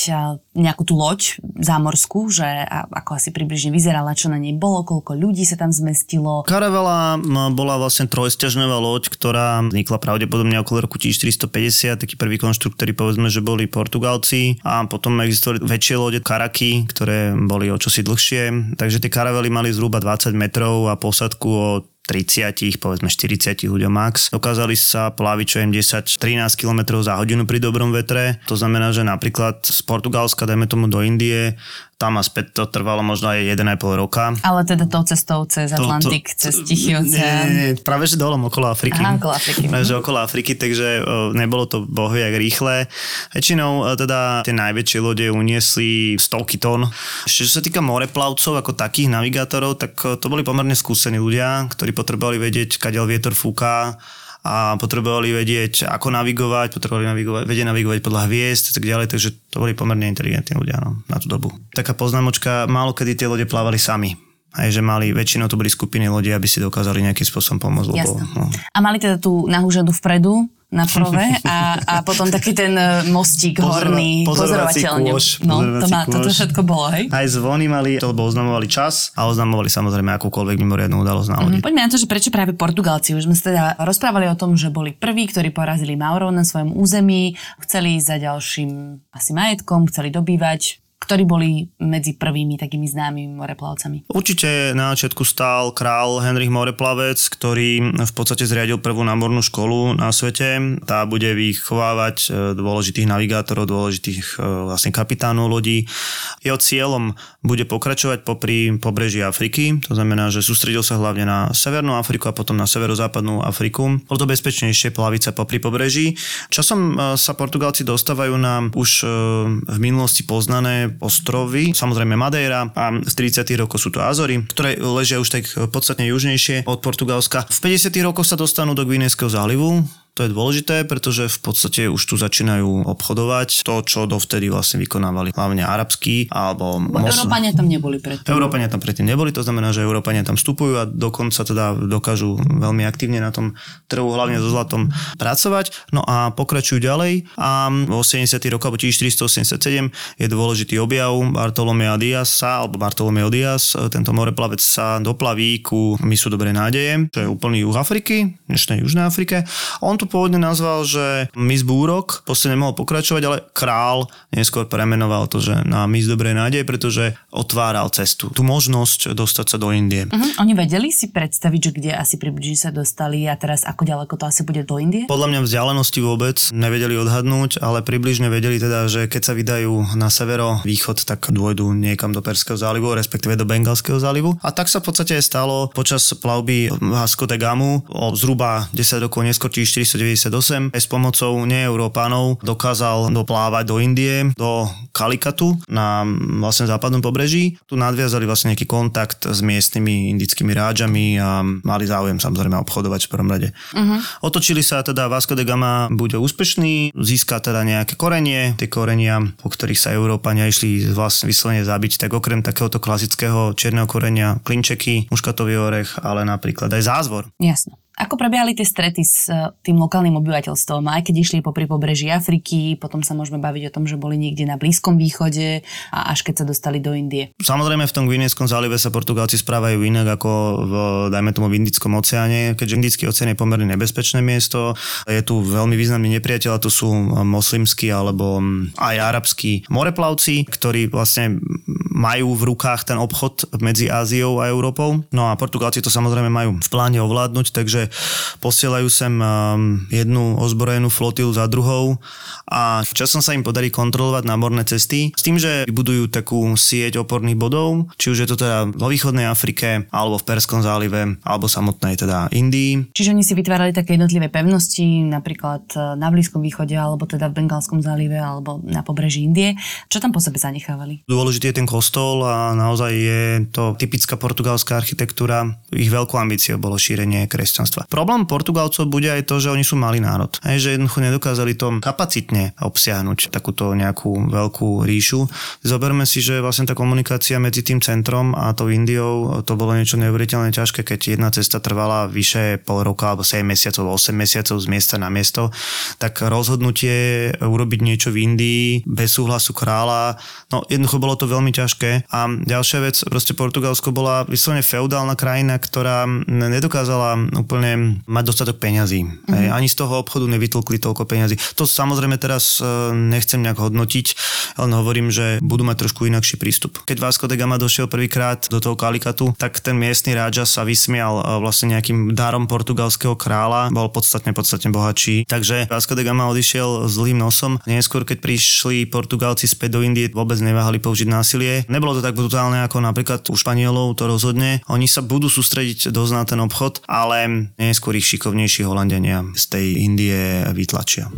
nejakú 0.55 0.83
tú 0.87 0.95
loď 0.95 1.37
zámorskú, 1.59 2.31
že 2.35 2.45
že 2.45 2.61
ako 2.69 3.17
asi 3.17 3.33
približne 3.33 3.73
vyzerala, 3.73 4.13
čo 4.13 4.29
na 4.29 4.37
nej 4.37 4.53
bolo, 4.53 4.85
koľko 4.85 5.17
ľudí 5.17 5.41
sa 5.49 5.57
tam 5.57 5.73
zmestilo. 5.73 6.45
Karavela 6.45 7.17
bola 7.49 7.81
vlastne 7.81 8.05
trojsťažnová 8.05 8.77
loď, 8.77 9.09
ktorá 9.09 9.65
vznikla 9.65 9.97
pravdepodobne 9.97 10.61
okolo 10.61 10.85
roku 10.85 11.01
1450, 11.01 11.97
takí 11.97 12.13
prví 12.13 12.37
konštruktori 12.37 12.93
povedzme, 12.93 13.33
že 13.33 13.41
boli 13.41 13.65
Portugalci 13.65 14.61
a 14.61 14.85
potom 14.85 15.17
existovali 15.25 15.65
väčšie 15.65 15.95
lode 15.97 16.19
karaky, 16.21 16.85
ktoré 16.85 17.33
boli 17.33 17.73
o 17.73 17.81
čosi 17.81 18.05
dlhšie, 18.05 18.77
takže 18.77 19.01
tie 19.01 19.09
karavely 19.09 19.49
mali 19.49 19.73
zhruba 19.73 19.97
20 19.97 20.37
metrov 20.37 20.93
a 20.93 20.99
posadku 21.01 21.49
o 21.49 21.69
30, 22.05 22.77
povedzme 22.77 23.09
40 23.09 23.65
ľuďom 23.65 23.89
max. 23.89 24.29
Dokázali 24.29 24.77
sa 24.77 25.09
plaviť 25.09 25.45
čo 25.49 25.57
10-13 25.65 26.21
km 26.53 27.01
za 27.01 27.17
hodinu 27.17 27.49
pri 27.49 27.57
dobrom 27.57 27.89
vetre. 27.89 28.37
To 28.45 28.53
znamená, 28.53 28.93
že 28.93 29.01
napríklad 29.01 29.65
z 29.65 29.81
Portugalska, 29.81 30.45
dajme 30.45 30.69
tomu 30.69 30.85
do 30.85 31.01
Indie, 31.01 31.57
tam 31.95 32.19
a 32.19 32.23
späť 32.27 32.51
to 32.51 32.63
trvalo 32.67 32.99
možno 32.99 33.31
aj 33.31 33.55
1,5 33.55 33.95
roka. 33.95 34.35
Ale 34.43 34.67
teda 34.67 34.83
tou 34.83 35.07
cestou 35.07 35.47
cez 35.47 35.71
Atlantik, 35.71 36.27
to, 36.27 36.35
to, 36.35 36.41
cez 36.43 36.55
Tichý 36.67 36.99
oceán. 36.99 37.47
Nie, 37.47 37.71
nie, 37.71 37.79
práve 37.79 38.03
že 38.03 38.19
dolom 38.19 38.51
okolo 38.51 38.75
Afriky. 38.75 38.99
Aha, 38.99 39.15
okolo 39.15 39.31
Afriky. 39.31 39.71
Práve 39.71 39.87
že 39.87 39.95
okolo 39.95 40.17
Afriky, 40.19 40.59
takže 40.59 41.07
nebolo 41.31 41.63
to 41.71 41.87
bohojak 41.87 42.35
rýchle. 42.35 42.91
Väčšinou 43.31 43.95
teda 43.95 44.43
tie 44.43 44.51
najväčšie 44.51 44.99
lode 44.99 45.25
uniesli 45.31 46.19
stovky 46.19 46.59
tón. 46.59 46.91
Ešte 47.23 47.47
čo 47.47 47.51
sa 47.59 47.63
týka 47.63 47.79
moreplavcov 47.79 48.59
ako 48.59 48.75
takých 48.75 49.07
navigátorov, 49.15 49.79
tak 49.79 49.95
to 49.95 50.25
boli 50.27 50.43
pomerne 50.43 50.75
skúsení 50.75 51.15
ľudia, 51.15 51.71
ktorí 51.71 51.95
potrebovali 51.95 52.43
vedieť, 52.43 52.75
kadiaľ 52.75 53.07
vietor 53.07 53.31
fúka, 53.31 53.95
a 54.45 54.77
potrebovali 54.77 55.33
vedieť, 55.33 55.89
ako 55.89 56.13
navigovať, 56.13 56.77
potrebovali 56.77 57.09
navigovať, 57.09 57.43
vedieť 57.49 57.65
navigovať 57.65 57.99
podľa 58.05 58.29
hviezd 58.29 58.69
a 58.69 58.73
tak 58.77 58.85
ďalej, 58.85 59.07
takže 59.09 59.29
to 59.49 59.57
boli 59.57 59.73
pomerne 59.73 60.05
inteligentní 60.05 60.53
ľudia 60.53 60.77
no, 60.85 61.01
na 61.09 61.17
tú 61.17 61.25
dobu. 61.25 61.49
Taká 61.73 61.97
poznámočka, 61.97 62.69
málo 62.69 62.93
kedy 62.93 63.17
tie 63.17 63.25
lode 63.25 63.49
plávali 63.49 63.81
sami. 63.81 64.13
Aj 64.55 64.69
že 64.71 64.79
mali, 64.79 65.11
väčšinou 65.11 65.49
to 65.49 65.59
boli 65.59 65.67
skupiny 65.67 66.07
ľudí, 66.07 66.31
aby 66.31 66.47
si 66.47 66.63
dokázali 66.63 67.03
nejakým 67.03 67.27
spôsobom 67.27 67.59
pomôcť. 67.59 67.89
Lebo, 67.91 68.21
no. 68.37 68.47
A 68.71 68.77
mali 68.79 69.01
teda 69.01 69.19
tú 69.19 69.49
nahúžadu 69.49 69.91
vpredu, 69.91 70.47
na 70.75 70.83
prove 70.83 71.23
a, 71.47 71.79
a 71.79 71.93
potom 72.03 72.27
taký 72.27 72.51
ten 72.51 72.75
e, 72.75 73.07
mostík 73.07 73.63
Pozorova, 73.63 73.95
horný, 73.95 74.27
pozorovateľný. 74.27 75.09
No, 75.47 75.55
to 75.79 75.87
má, 75.87 76.03
toto 76.03 76.27
všetko 76.27 76.61
bolo, 76.67 76.91
hej? 76.91 77.07
Aj 77.15 77.23
zvony 77.31 77.71
mali, 77.71 77.95
to 77.95 78.11
bol 78.11 78.27
oznamovali 78.27 78.67
čas 78.67 79.15
a 79.15 79.31
oznamovali 79.31 79.71
samozrejme 79.71 80.11
akúkoľvek 80.19 80.59
mimoriadnú 80.59 80.99
udalosť 80.99 81.29
na 81.31 81.37
lodi. 81.39 81.57
Mm, 81.59 81.63
poďme 81.63 81.81
na 81.87 81.89
to, 81.89 81.95
že 81.95 82.11
prečo 82.11 82.29
práve 82.29 82.51
Portugalci. 82.51 83.15
Už 83.15 83.31
sme 83.31 83.35
sa 83.39 83.43
teda 83.47 83.63
rozprávali 83.79 84.27
o 84.27 84.35
tom, 84.35 84.59
že 84.59 84.67
boli 84.67 84.91
prví, 84.91 85.31
ktorí 85.31 85.55
porazili 85.55 85.95
Maurov 85.95 86.35
na 86.35 86.43
svojom 86.43 86.75
území, 86.75 87.39
chceli 87.63 87.95
ísť 87.95 88.07
za 88.11 88.17
ďalším 88.19 88.69
asi 89.15 89.31
majetkom, 89.31 89.87
chceli 89.87 90.11
dobývať 90.11 90.84
ktorí 90.95 91.23
boli 91.27 91.69
medzi 91.77 92.17
prvými 92.17 92.57
takými 92.57 92.89
známymi 92.89 93.37
moreplavcami? 93.37 94.09
Určite 94.09 94.73
na 94.73 94.95
začiatku 94.95 95.21
stál 95.21 95.75
král 95.75 96.23
Henrich 96.23 96.49
Moreplavec, 96.49 97.19
ktorý 97.19 97.93
v 97.93 98.13
podstate 98.15 98.47
zriadil 98.47 98.81
prvú 98.81 99.05
námornú 99.05 99.43
školu 99.43 99.93
na 99.99 100.09
svete. 100.09 100.79
Tá 100.87 101.05
bude 101.05 101.35
vychovávať 101.35 102.17
e, 102.25 102.27
dôležitých 102.57 103.05
navigátorov, 103.05 103.69
dôležitých 103.69 104.39
e, 104.39 104.65
vlastne 104.71 104.89
kapitánov 104.89 105.51
lodí. 105.51 105.85
Jeho 106.41 106.57
cieľom 106.57 107.13
bude 107.45 107.69
pokračovať 107.69 108.25
popri 108.25 108.73
pobreží 108.81 109.21
Afriky, 109.21 109.77
to 109.85 109.93
znamená, 109.93 110.33
že 110.33 110.41
sústredil 110.41 110.81
sa 110.81 110.97
hlavne 110.97 111.27
na 111.27 111.39
Severnú 111.53 112.01
Afriku 112.01 112.33
a 112.33 112.37
potom 112.37 112.57
na 112.57 112.65
severozápadnú 112.65 113.45
Afriku. 113.45 114.01
Bolo 114.09 114.17
to 114.17 114.31
bezpečnejšie 114.31 114.89
plaviť 114.89 115.21
sa 115.29 115.31
popri 115.37 115.61
pobreží. 115.61 116.17
Časom 116.49 116.79
e, 116.79 117.13
sa 117.19 117.37
Portugalci 117.37 117.85
dostávajú 117.85 118.33
na 118.39 118.57
už 118.73 119.05
v 119.65 119.77
minulosti 119.77 120.23
poznané 120.23 120.84
ostrovy, 121.01 121.73
samozrejme 121.73 122.13
Madeira 122.17 122.69
a 122.73 122.93
z 123.01 123.13
30. 123.13 123.45
rokov 123.59 123.81
sú 123.81 123.89
to 123.89 124.03
Azory, 124.03 124.41
ktoré 124.45 124.77
ležia 124.79 125.21
už 125.21 125.29
tak 125.29 125.43
podstatne 125.71 126.05
južnejšie 126.09 126.65
od 126.65 126.79
Portugalska. 126.81 127.45
V 127.49 127.59
50. 127.73 127.93
rokoch 128.05 128.27
sa 128.27 128.37
dostanú 128.37 128.77
do 128.77 128.85
Gvinejského 128.85 129.29
zálivu, 129.29 129.83
to 130.15 130.23
je 130.23 130.31
dôležité, 130.31 130.87
pretože 130.87 131.27
v 131.27 131.39
podstate 131.43 131.81
už 131.91 131.99
tu 131.99 132.15
začínajú 132.15 132.87
obchodovať 132.87 133.67
to, 133.67 133.75
čo 133.83 134.07
dovtedy 134.07 134.47
vlastne 134.47 134.79
vykonávali 134.79 135.35
hlavne 135.35 135.67
arabskí 135.67 136.31
alebo... 136.31 136.79
Mos... 136.79 137.19
Európania 137.19 137.51
tam 137.51 137.67
neboli 137.67 137.99
predtým. 137.99 138.31
Európania 138.31 138.71
tam 138.71 138.79
predtým 138.79 139.03
neboli, 139.03 139.35
to 139.35 139.43
znamená, 139.43 139.75
že 139.75 139.83
Európania 139.83 140.23
tam 140.23 140.39
vstupujú 140.39 140.73
a 140.79 140.87
dokonca 140.87 141.43
teda 141.43 141.75
dokážu 141.75 142.39
veľmi 142.39 142.87
aktívne 142.87 143.19
na 143.19 143.35
tom 143.35 143.59
trhu, 143.91 144.07
hlavne 144.07 144.39
so 144.39 144.47
zlatom, 144.47 144.87
pracovať. 145.19 145.91
No 145.91 145.99
a 146.07 146.31
pokračujú 146.31 146.79
ďalej 146.79 147.27
a 147.35 147.67
v 147.67 147.91
80. 147.91 148.39
rokoch, 148.55 148.71
alebo 148.71 148.79
1487 148.79 149.91
je 150.15 150.27
dôležitý 150.31 150.79
objav 150.79 151.11
Bartolomea 151.35 151.99
Diasa, 151.99 152.63
alebo 152.63 152.79
Bartolomeo 152.79 153.27
Dias, 153.27 153.75
tento 153.91 154.15
moreplavec 154.15 154.63
sa 154.63 155.03
doplaví 155.03 155.59
ku 155.59 155.99
mysu 155.99 156.31
Dobrej 156.31 156.55
nádeje, 156.55 157.11
čo 157.11 157.19
je 157.19 157.27
úplný 157.27 157.67
juh 157.67 157.75
Afriky, 157.75 158.31
dnešnej 158.47 158.79
Južnej 158.79 159.03
Afrike. 159.03 159.43
On 159.83 159.99
tu 159.99 160.04
to 160.05 160.13
pôvodne 160.13 160.37
nazval, 160.37 160.85
že 160.85 161.33
mis 161.33 161.65
Búrok, 161.65 162.21
proste 162.29 162.53
nemohol 162.53 162.77
pokračovať, 162.77 163.23
ale 163.25 163.41
král 163.57 164.05
neskôr 164.29 164.69
premenoval 164.69 165.25
to, 165.25 165.41
že 165.41 165.65
na 165.65 165.89
mis 165.89 166.05
Dobrej 166.05 166.37
nádej, 166.37 166.61
pretože 166.61 167.17
otváral 167.33 167.89
cestu, 167.89 168.29
tú 168.29 168.45
možnosť 168.45 169.17
dostať 169.17 169.45
sa 169.49 169.57
do 169.57 169.73
Indie. 169.73 170.05
Uh-huh. 170.05 170.45
Oni 170.45 170.53
vedeli 170.53 170.93
si 170.93 171.09
predstaviť, 171.09 171.59
že 171.59 171.71
kde 171.73 171.91
asi 171.97 172.21
približne 172.21 172.53
sa 172.53 172.69
dostali 172.69 173.25
a 173.25 173.33
teraz 173.33 173.65
ako 173.65 173.81
ďaleko 173.81 174.13
to 174.13 174.29
asi 174.29 174.45
bude 174.45 174.61
do 174.69 174.77
Indie? 174.77 175.09
Podľa 175.09 175.33
mňa 175.33 175.39
vzdialenosti 175.41 175.99
vôbec 176.05 176.37
nevedeli 176.53 176.93
odhadnúť, 177.01 177.65
ale 177.65 177.81
približne 177.81 178.29
vedeli 178.29 178.61
teda, 178.61 178.85
že 178.85 179.09
keď 179.09 179.21
sa 179.25 179.33
vydajú 179.33 179.97
na 179.97 180.13
severo 180.13 180.61
východ, 180.61 181.01
tak 181.01 181.33
dôjdu 181.33 181.73
niekam 181.73 182.13
do 182.13 182.21
Perského 182.21 182.61
zálivu, 182.61 182.93
respektíve 182.93 183.33
do 183.33 183.49
Bengalského 183.49 183.97
zálivu. 183.97 184.37
A 184.45 184.53
tak 184.53 184.69
sa 184.69 184.77
v 184.77 184.93
podstate 184.93 185.17
stalo 185.25 185.73
počas 185.73 186.05
plavby 186.13 186.69
Vasco 186.77 187.25
de 187.25 187.41
Gamu 187.41 187.81
o 187.89 188.13
zhruba 188.13 188.69
10 188.69 189.09
rokov 189.09 189.25
neskôr, 189.25 189.49
1998 189.97 190.75
s 190.75 190.85
pomocou 190.87 191.33
neeurópanov 191.47 192.39
dokázal 192.43 193.09
doplávať 193.11 193.63
do 193.65 193.75
Indie, 193.79 194.29
do 194.35 194.67
Kalikatu 194.91 195.55
na 195.67 196.03
vlastne 196.39 196.67
západnom 196.67 197.03
pobreží. 197.03 197.59
Tu 197.67 197.75
nadviazali 197.75 198.23
vlastne 198.23 198.55
nejaký 198.55 198.67
kontakt 198.67 199.27
s 199.27 199.39
miestnymi 199.43 200.15
indickými 200.15 200.55
rádžami 200.55 201.19
a 201.19 201.43
mali 201.43 201.85
záujem 201.87 202.19
samozrejme 202.19 202.55
obchodovať 202.63 203.07
v 203.07 203.11
prvom 203.11 203.29
rade. 203.31 203.49
Uh-huh. 203.75 203.99
Otočili 204.23 204.63
sa 204.63 204.81
teda 204.81 205.11
Vasco 205.11 205.35
de 205.35 205.43
Gama 205.43 205.91
bude 205.91 206.15
úspešný, 206.19 206.95
získa 206.95 207.43
teda 207.43 207.63
nejaké 207.67 207.99
korenie, 207.99 208.55
tie 208.55 208.71
korenia, 208.71 209.19
po 209.39 209.51
ktorých 209.51 209.79
sa 209.79 209.95
Európania 209.95 210.47
išli 210.47 210.91
vlastne 210.91 211.27
vyslovene 211.29 211.63
zabiť, 211.67 212.07
tak 212.07 212.11
okrem 212.15 212.41
takéhoto 212.41 212.79
klasického 212.79 213.53
čierneho 213.53 213.87
korenia 213.87 214.39
klinčeky, 214.43 215.11
muškatový 215.11 215.55
orech, 215.59 215.99
ale 216.01 216.23
napríklad 216.27 216.71
aj 216.71 216.83
zázvor. 216.83 217.23
Jasno. 217.39 217.77
Ako 217.95 218.19
prebiehali 218.19 218.51
tie 218.51 218.67
strety 218.67 219.03
s 219.07 219.31
e, 219.31 219.55
tým 219.63 219.79
lokálnym 219.79 220.19
obyvateľstvom, 220.19 220.83
aj 220.83 221.07
keď 221.07 221.15
išli 221.15 221.39
po 221.39 221.55
pobreží 221.55 222.11
Afriky, 222.11 222.75
potom 222.75 222.99
sa 222.99 223.15
môžeme 223.15 223.39
baviť 223.39 223.71
o 223.71 223.73
tom, 223.73 223.87
že 223.87 223.95
boli 223.95 224.19
niekde 224.19 224.43
na 224.43 224.59
Blízkom 224.59 224.99
východe 224.99 225.63
a 225.95 226.11
až 226.11 226.27
keď 226.27 226.43
sa 226.43 226.45
dostali 226.45 226.83
do 226.83 226.91
Indie. 226.91 227.31
Samozrejme 227.39 227.87
v 227.87 227.95
tom 227.95 228.11
Gvinejskom 228.11 228.51
zálive 228.51 228.75
sa 228.75 228.91
Portugálci 228.91 229.39
správajú 229.39 229.79
inak 229.79 230.19
ako 230.19 230.31
v, 230.67 230.73
dajme 231.15 231.31
tomu, 231.31 231.47
v 231.47 231.63
Indickom 231.63 231.95
oceáne, 231.95 232.59
keďže 232.59 232.75
Indický 232.75 233.03
oceán 233.07 233.31
je 233.31 233.39
pomerne 233.39 233.65
nebezpečné 233.71 234.19
miesto. 234.19 234.75
Je 235.07 235.23
tu 235.23 235.39
veľmi 235.39 235.79
významný 235.79 236.19
nepriateľ, 236.19 236.59
to 236.59 236.67
sú 236.67 236.91
moslimskí 237.23 237.87
alebo 237.87 238.43
aj 238.75 238.95
arabskí 238.99 239.71
moreplavci, 239.71 240.43
ktorí 240.51 240.91
vlastne 240.91 241.39
majú 241.95 242.35
v 242.35 242.43
rukách 242.51 242.91
ten 242.91 242.99
obchod 242.99 243.55
medzi 243.63 243.87
Áziou 243.87 244.43
a 244.43 244.51
Európou. 244.51 245.07
No 245.15 245.31
a 245.31 245.39
Portugálci 245.39 245.79
to 245.79 245.87
samozrejme 245.87 246.27
majú 246.27 246.59
v 246.59 246.69
pláne 246.69 246.99
ovládnuť, 246.99 247.55
takže 247.55 247.84
posielajú 248.39 248.87
sem 248.91 249.13
um, 249.19 249.81
jednu 249.89 250.39
ozbrojenú 250.39 250.91
flotilu 250.93 251.31
za 251.33 251.49
druhou 251.49 251.97
a 252.45 252.85
časom 252.85 253.25
sa 253.25 253.33
im 253.33 253.41
podarí 253.41 253.73
kontrolovať 253.73 254.23
námorné 254.29 254.61
cesty 254.69 255.09
s 255.11 255.25
tým, 255.25 255.41
že 255.41 255.65
vybudujú 255.65 256.13
takú 256.13 256.45
sieť 256.53 257.01
oporných 257.01 257.35
bodov, 257.35 257.89
či 257.97 258.13
už 258.13 258.23
je 258.23 258.29
to 258.29 258.37
teda 258.37 258.69
vo 258.69 258.87
východnej 258.87 259.25
Afrike, 259.25 259.89
alebo 259.89 260.21
v 260.21 260.27
Perskom 260.29 260.61
zálive, 260.61 261.17
alebo 261.25 261.49
samotnej 261.49 261.97
teda 261.97 262.29
Indii. 262.31 262.93
Čiže 262.93 263.11
oni 263.11 263.25
si 263.25 263.33
vytvárali 263.35 263.75
také 263.75 263.99
jednotlivé 263.99 264.31
pevnosti, 264.31 264.85
napríklad 265.03 265.67
e, 265.73 265.99
na 265.99 266.07
Blízkom 266.13 266.39
východe, 266.39 266.77
alebo 266.77 267.09
teda 267.09 267.27
v 267.33 267.43
Bengálskom 267.43 267.81
zálive, 267.81 268.15
alebo 268.15 268.61
na 268.63 268.85
pobreží 268.85 269.27
Indie. 269.27 269.59
Čo 269.91 269.99
tam 269.99 270.15
po 270.15 270.23
sebe 270.23 270.39
zanechávali? 270.39 271.03
Dôležitý 271.09 271.51
je 271.51 271.57
ten 271.59 271.67
kostol 271.67 272.23
a 272.23 272.55
naozaj 272.55 272.91
je 272.95 273.21
to 273.51 273.75
typická 273.75 274.15
portugalská 274.15 274.79
architektúra. 274.79 275.59
Ich 275.75 275.91
veľkou 275.91 276.15
ambíciou 276.15 276.55
bolo 276.55 276.79
šírenie 276.79 277.27
kresťanstva. 277.27 277.74
Problém 277.91 278.23
Portugalcov 278.23 278.87
bude 278.87 279.11
aj 279.11 279.27
to, 279.27 279.43
že 279.43 279.51
oni 279.51 279.67
sú 279.67 279.75
malý 279.75 279.99
národ. 279.99 280.31
Hej, 280.47 280.57
že 280.63 280.69
jednoducho 280.79 280.99
nedokázali 281.03 281.53
to 281.59 281.83
kapacitne 281.83 282.55
obsiahnuť 282.63 283.33
takúto 283.33 283.75
nejakú 283.75 284.31
veľkú 284.31 284.87
ríšu. 284.87 285.27
Zoberme 285.65 286.07
si, 286.07 286.23
že 286.23 286.39
vlastne 286.39 286.69
tá 286.69 286.77
komunikácia 286.77 287.41
medzi 287.41 287.65
tým 287.65 287.83
centrom 287.83 288.37
a 288.37 288.53
tou 288.53 288.69
Indiou, 288.71 289.41
to 289.43 289.57
bolo 289.59 289.75
niečo 289.75 289.99
neuveriteľne 289.99 290.53
ťažké, 290.53 290.85
keď 290.85 291.17
jedna 291.17 291.29
cesta 291.33 291.59
trvala 291.59 292.07
vyše 292.07 292.61
pol 292.61 292.85
roka 292.85 293.11
alebo 293.11 293.25
7 293.25 293.41
mesiacov, 293.41 293.97
8 293.97 294.13
mesiacov 294.13 294.55
z 294.61 294.67
miesta 294.69 294.95
na 295.01 295.09
miesto, 295.09 295.49
tak 295.97 296.21
rozhodnutie 296.21 297.31
urobiť 297.41 297.79
niečo 297.81 298.09
v 298.13 298.21
Indii 298.29 298.67
bez 298.85 299.17
súhlasu 299.17 299.57
kráľa, 299.57 300.21
no 300.53 300.61
jednoducho 300.69 301.01
bolo 301.01 301.15
to 301.17 301.25
veľmi 301.25 301.49
ťažké. 301.49 302.11
A 302.13 302.29
ďalšia 302.29 302.79
vec, 302.85 302.95
proste 303.09 303.33
Portugalsko 303.33 303.89
bola 303.89 304.27
vyslovene 304.29 304.61
feudálna 304.61 305.17
krajina, 305.17 305.57
ktorá 305.57 306.05
nedokázala 306.29 307.17
úplne 307.41 307.64
mať 308.05 308.23
dostatok 308.25 308.57
peňazí. 308.61 309.01
Mm-hmm. 309.05 309.49
Ani 309.49 309.67
z 309.67 309.75
toho 309.81 310.01
obchodu 310.01 310.29
nevytlkli 310.29 310.77
toľko 310.77 311.03
peňazí. 311.09 311.35
To 311.57 311.65
samozrejme 311.65 312.21
teraz 312.21 312.61
e, 312.61 312.93
nechcem 312.93 313.41
nejak 313.41 313.57
hodnotiť, 313.57 314.07
len 314.61 314.71
hovorím, 314.71 315.09
že 315.09 315.41
budú 315.41 315.65
mať 315.65 315.85
trošku 315.85 316.05
inakší 316.05 316.37
prístup. 316.37 316.81
Keď 316.85 316.97
Vasco 317.01 317.25
de 317.25 317.35
Gama 317.35 317.57
došiel 317.57 317.89
prvýkrát 317.89 318.45
do 318.47 318.61
toho 318.61 318.77
Kalikatu, 318.77 319.33
tak 319.35 319.57
ten 319.59 319.75
miestny 319.75 320.13
rádža 320.13 320.45
sa 320.45 320.61
vysmial 320.61 321.21
e, 321.21 321.23
vlastne 321.41 321.73
nejakým 321.73 322.13
darom 322.13 322.45
portugalského 322.45 323.17
kráľa, 323.17 323.73
bol 323.73 323.89
podstatne, 323.89 324.31
podstatne 324.31 324.69
bohatší. 324.69 325.25
Takže 325.25 325.65
Vasco 325.71 325.97
de 325.97 326.03
Gama 326.05 326.29
odišiel 326.29 326.85
zlým 326.85 327.17
nosom. 327.17 327.57
Neskôr, 327.65 328.05
keď 328.05 328.21
prišli 328.21 328.85
Portugalci 328.85 329.49
späť 329.49 329.79
do 329.79 329.81
Indie, 329.81 330.11
vôbec 330.13 330.37
neváhali 330.37 330.77
použiť 330.77 331.07
násilie. 331.09 331.65
Nebolo 331.71 331.97
to 331.97 332.05
tak 332.05 332.13
brutálne 332.13 332.61
ako 332.65 332.83
napríklad 332.83 333.25
u 333.31 333.35
Španielov, 333.35 333.97
to 333.97 334.05
rozhodne. 334.05 334.61
Oni 334.69 334.85
sa 334.85 335.01
budú 335.01 335.31
sústrediť 335.31 335.89
dosť 335.89 336.11
na 336.13 336.23
ten 336.27 336.39
obchod, 336.41 336.83
ale 336.89 337.49
neskôr 337.59 337.95
ich 337.95 338.07
šikovnejší 338.07 338.67
Holandiania 338.67 339.23
z 339.35 339.43
tej 339.47 339.65
Indie 339.79 340.43
vytlačia. 340.51 341.11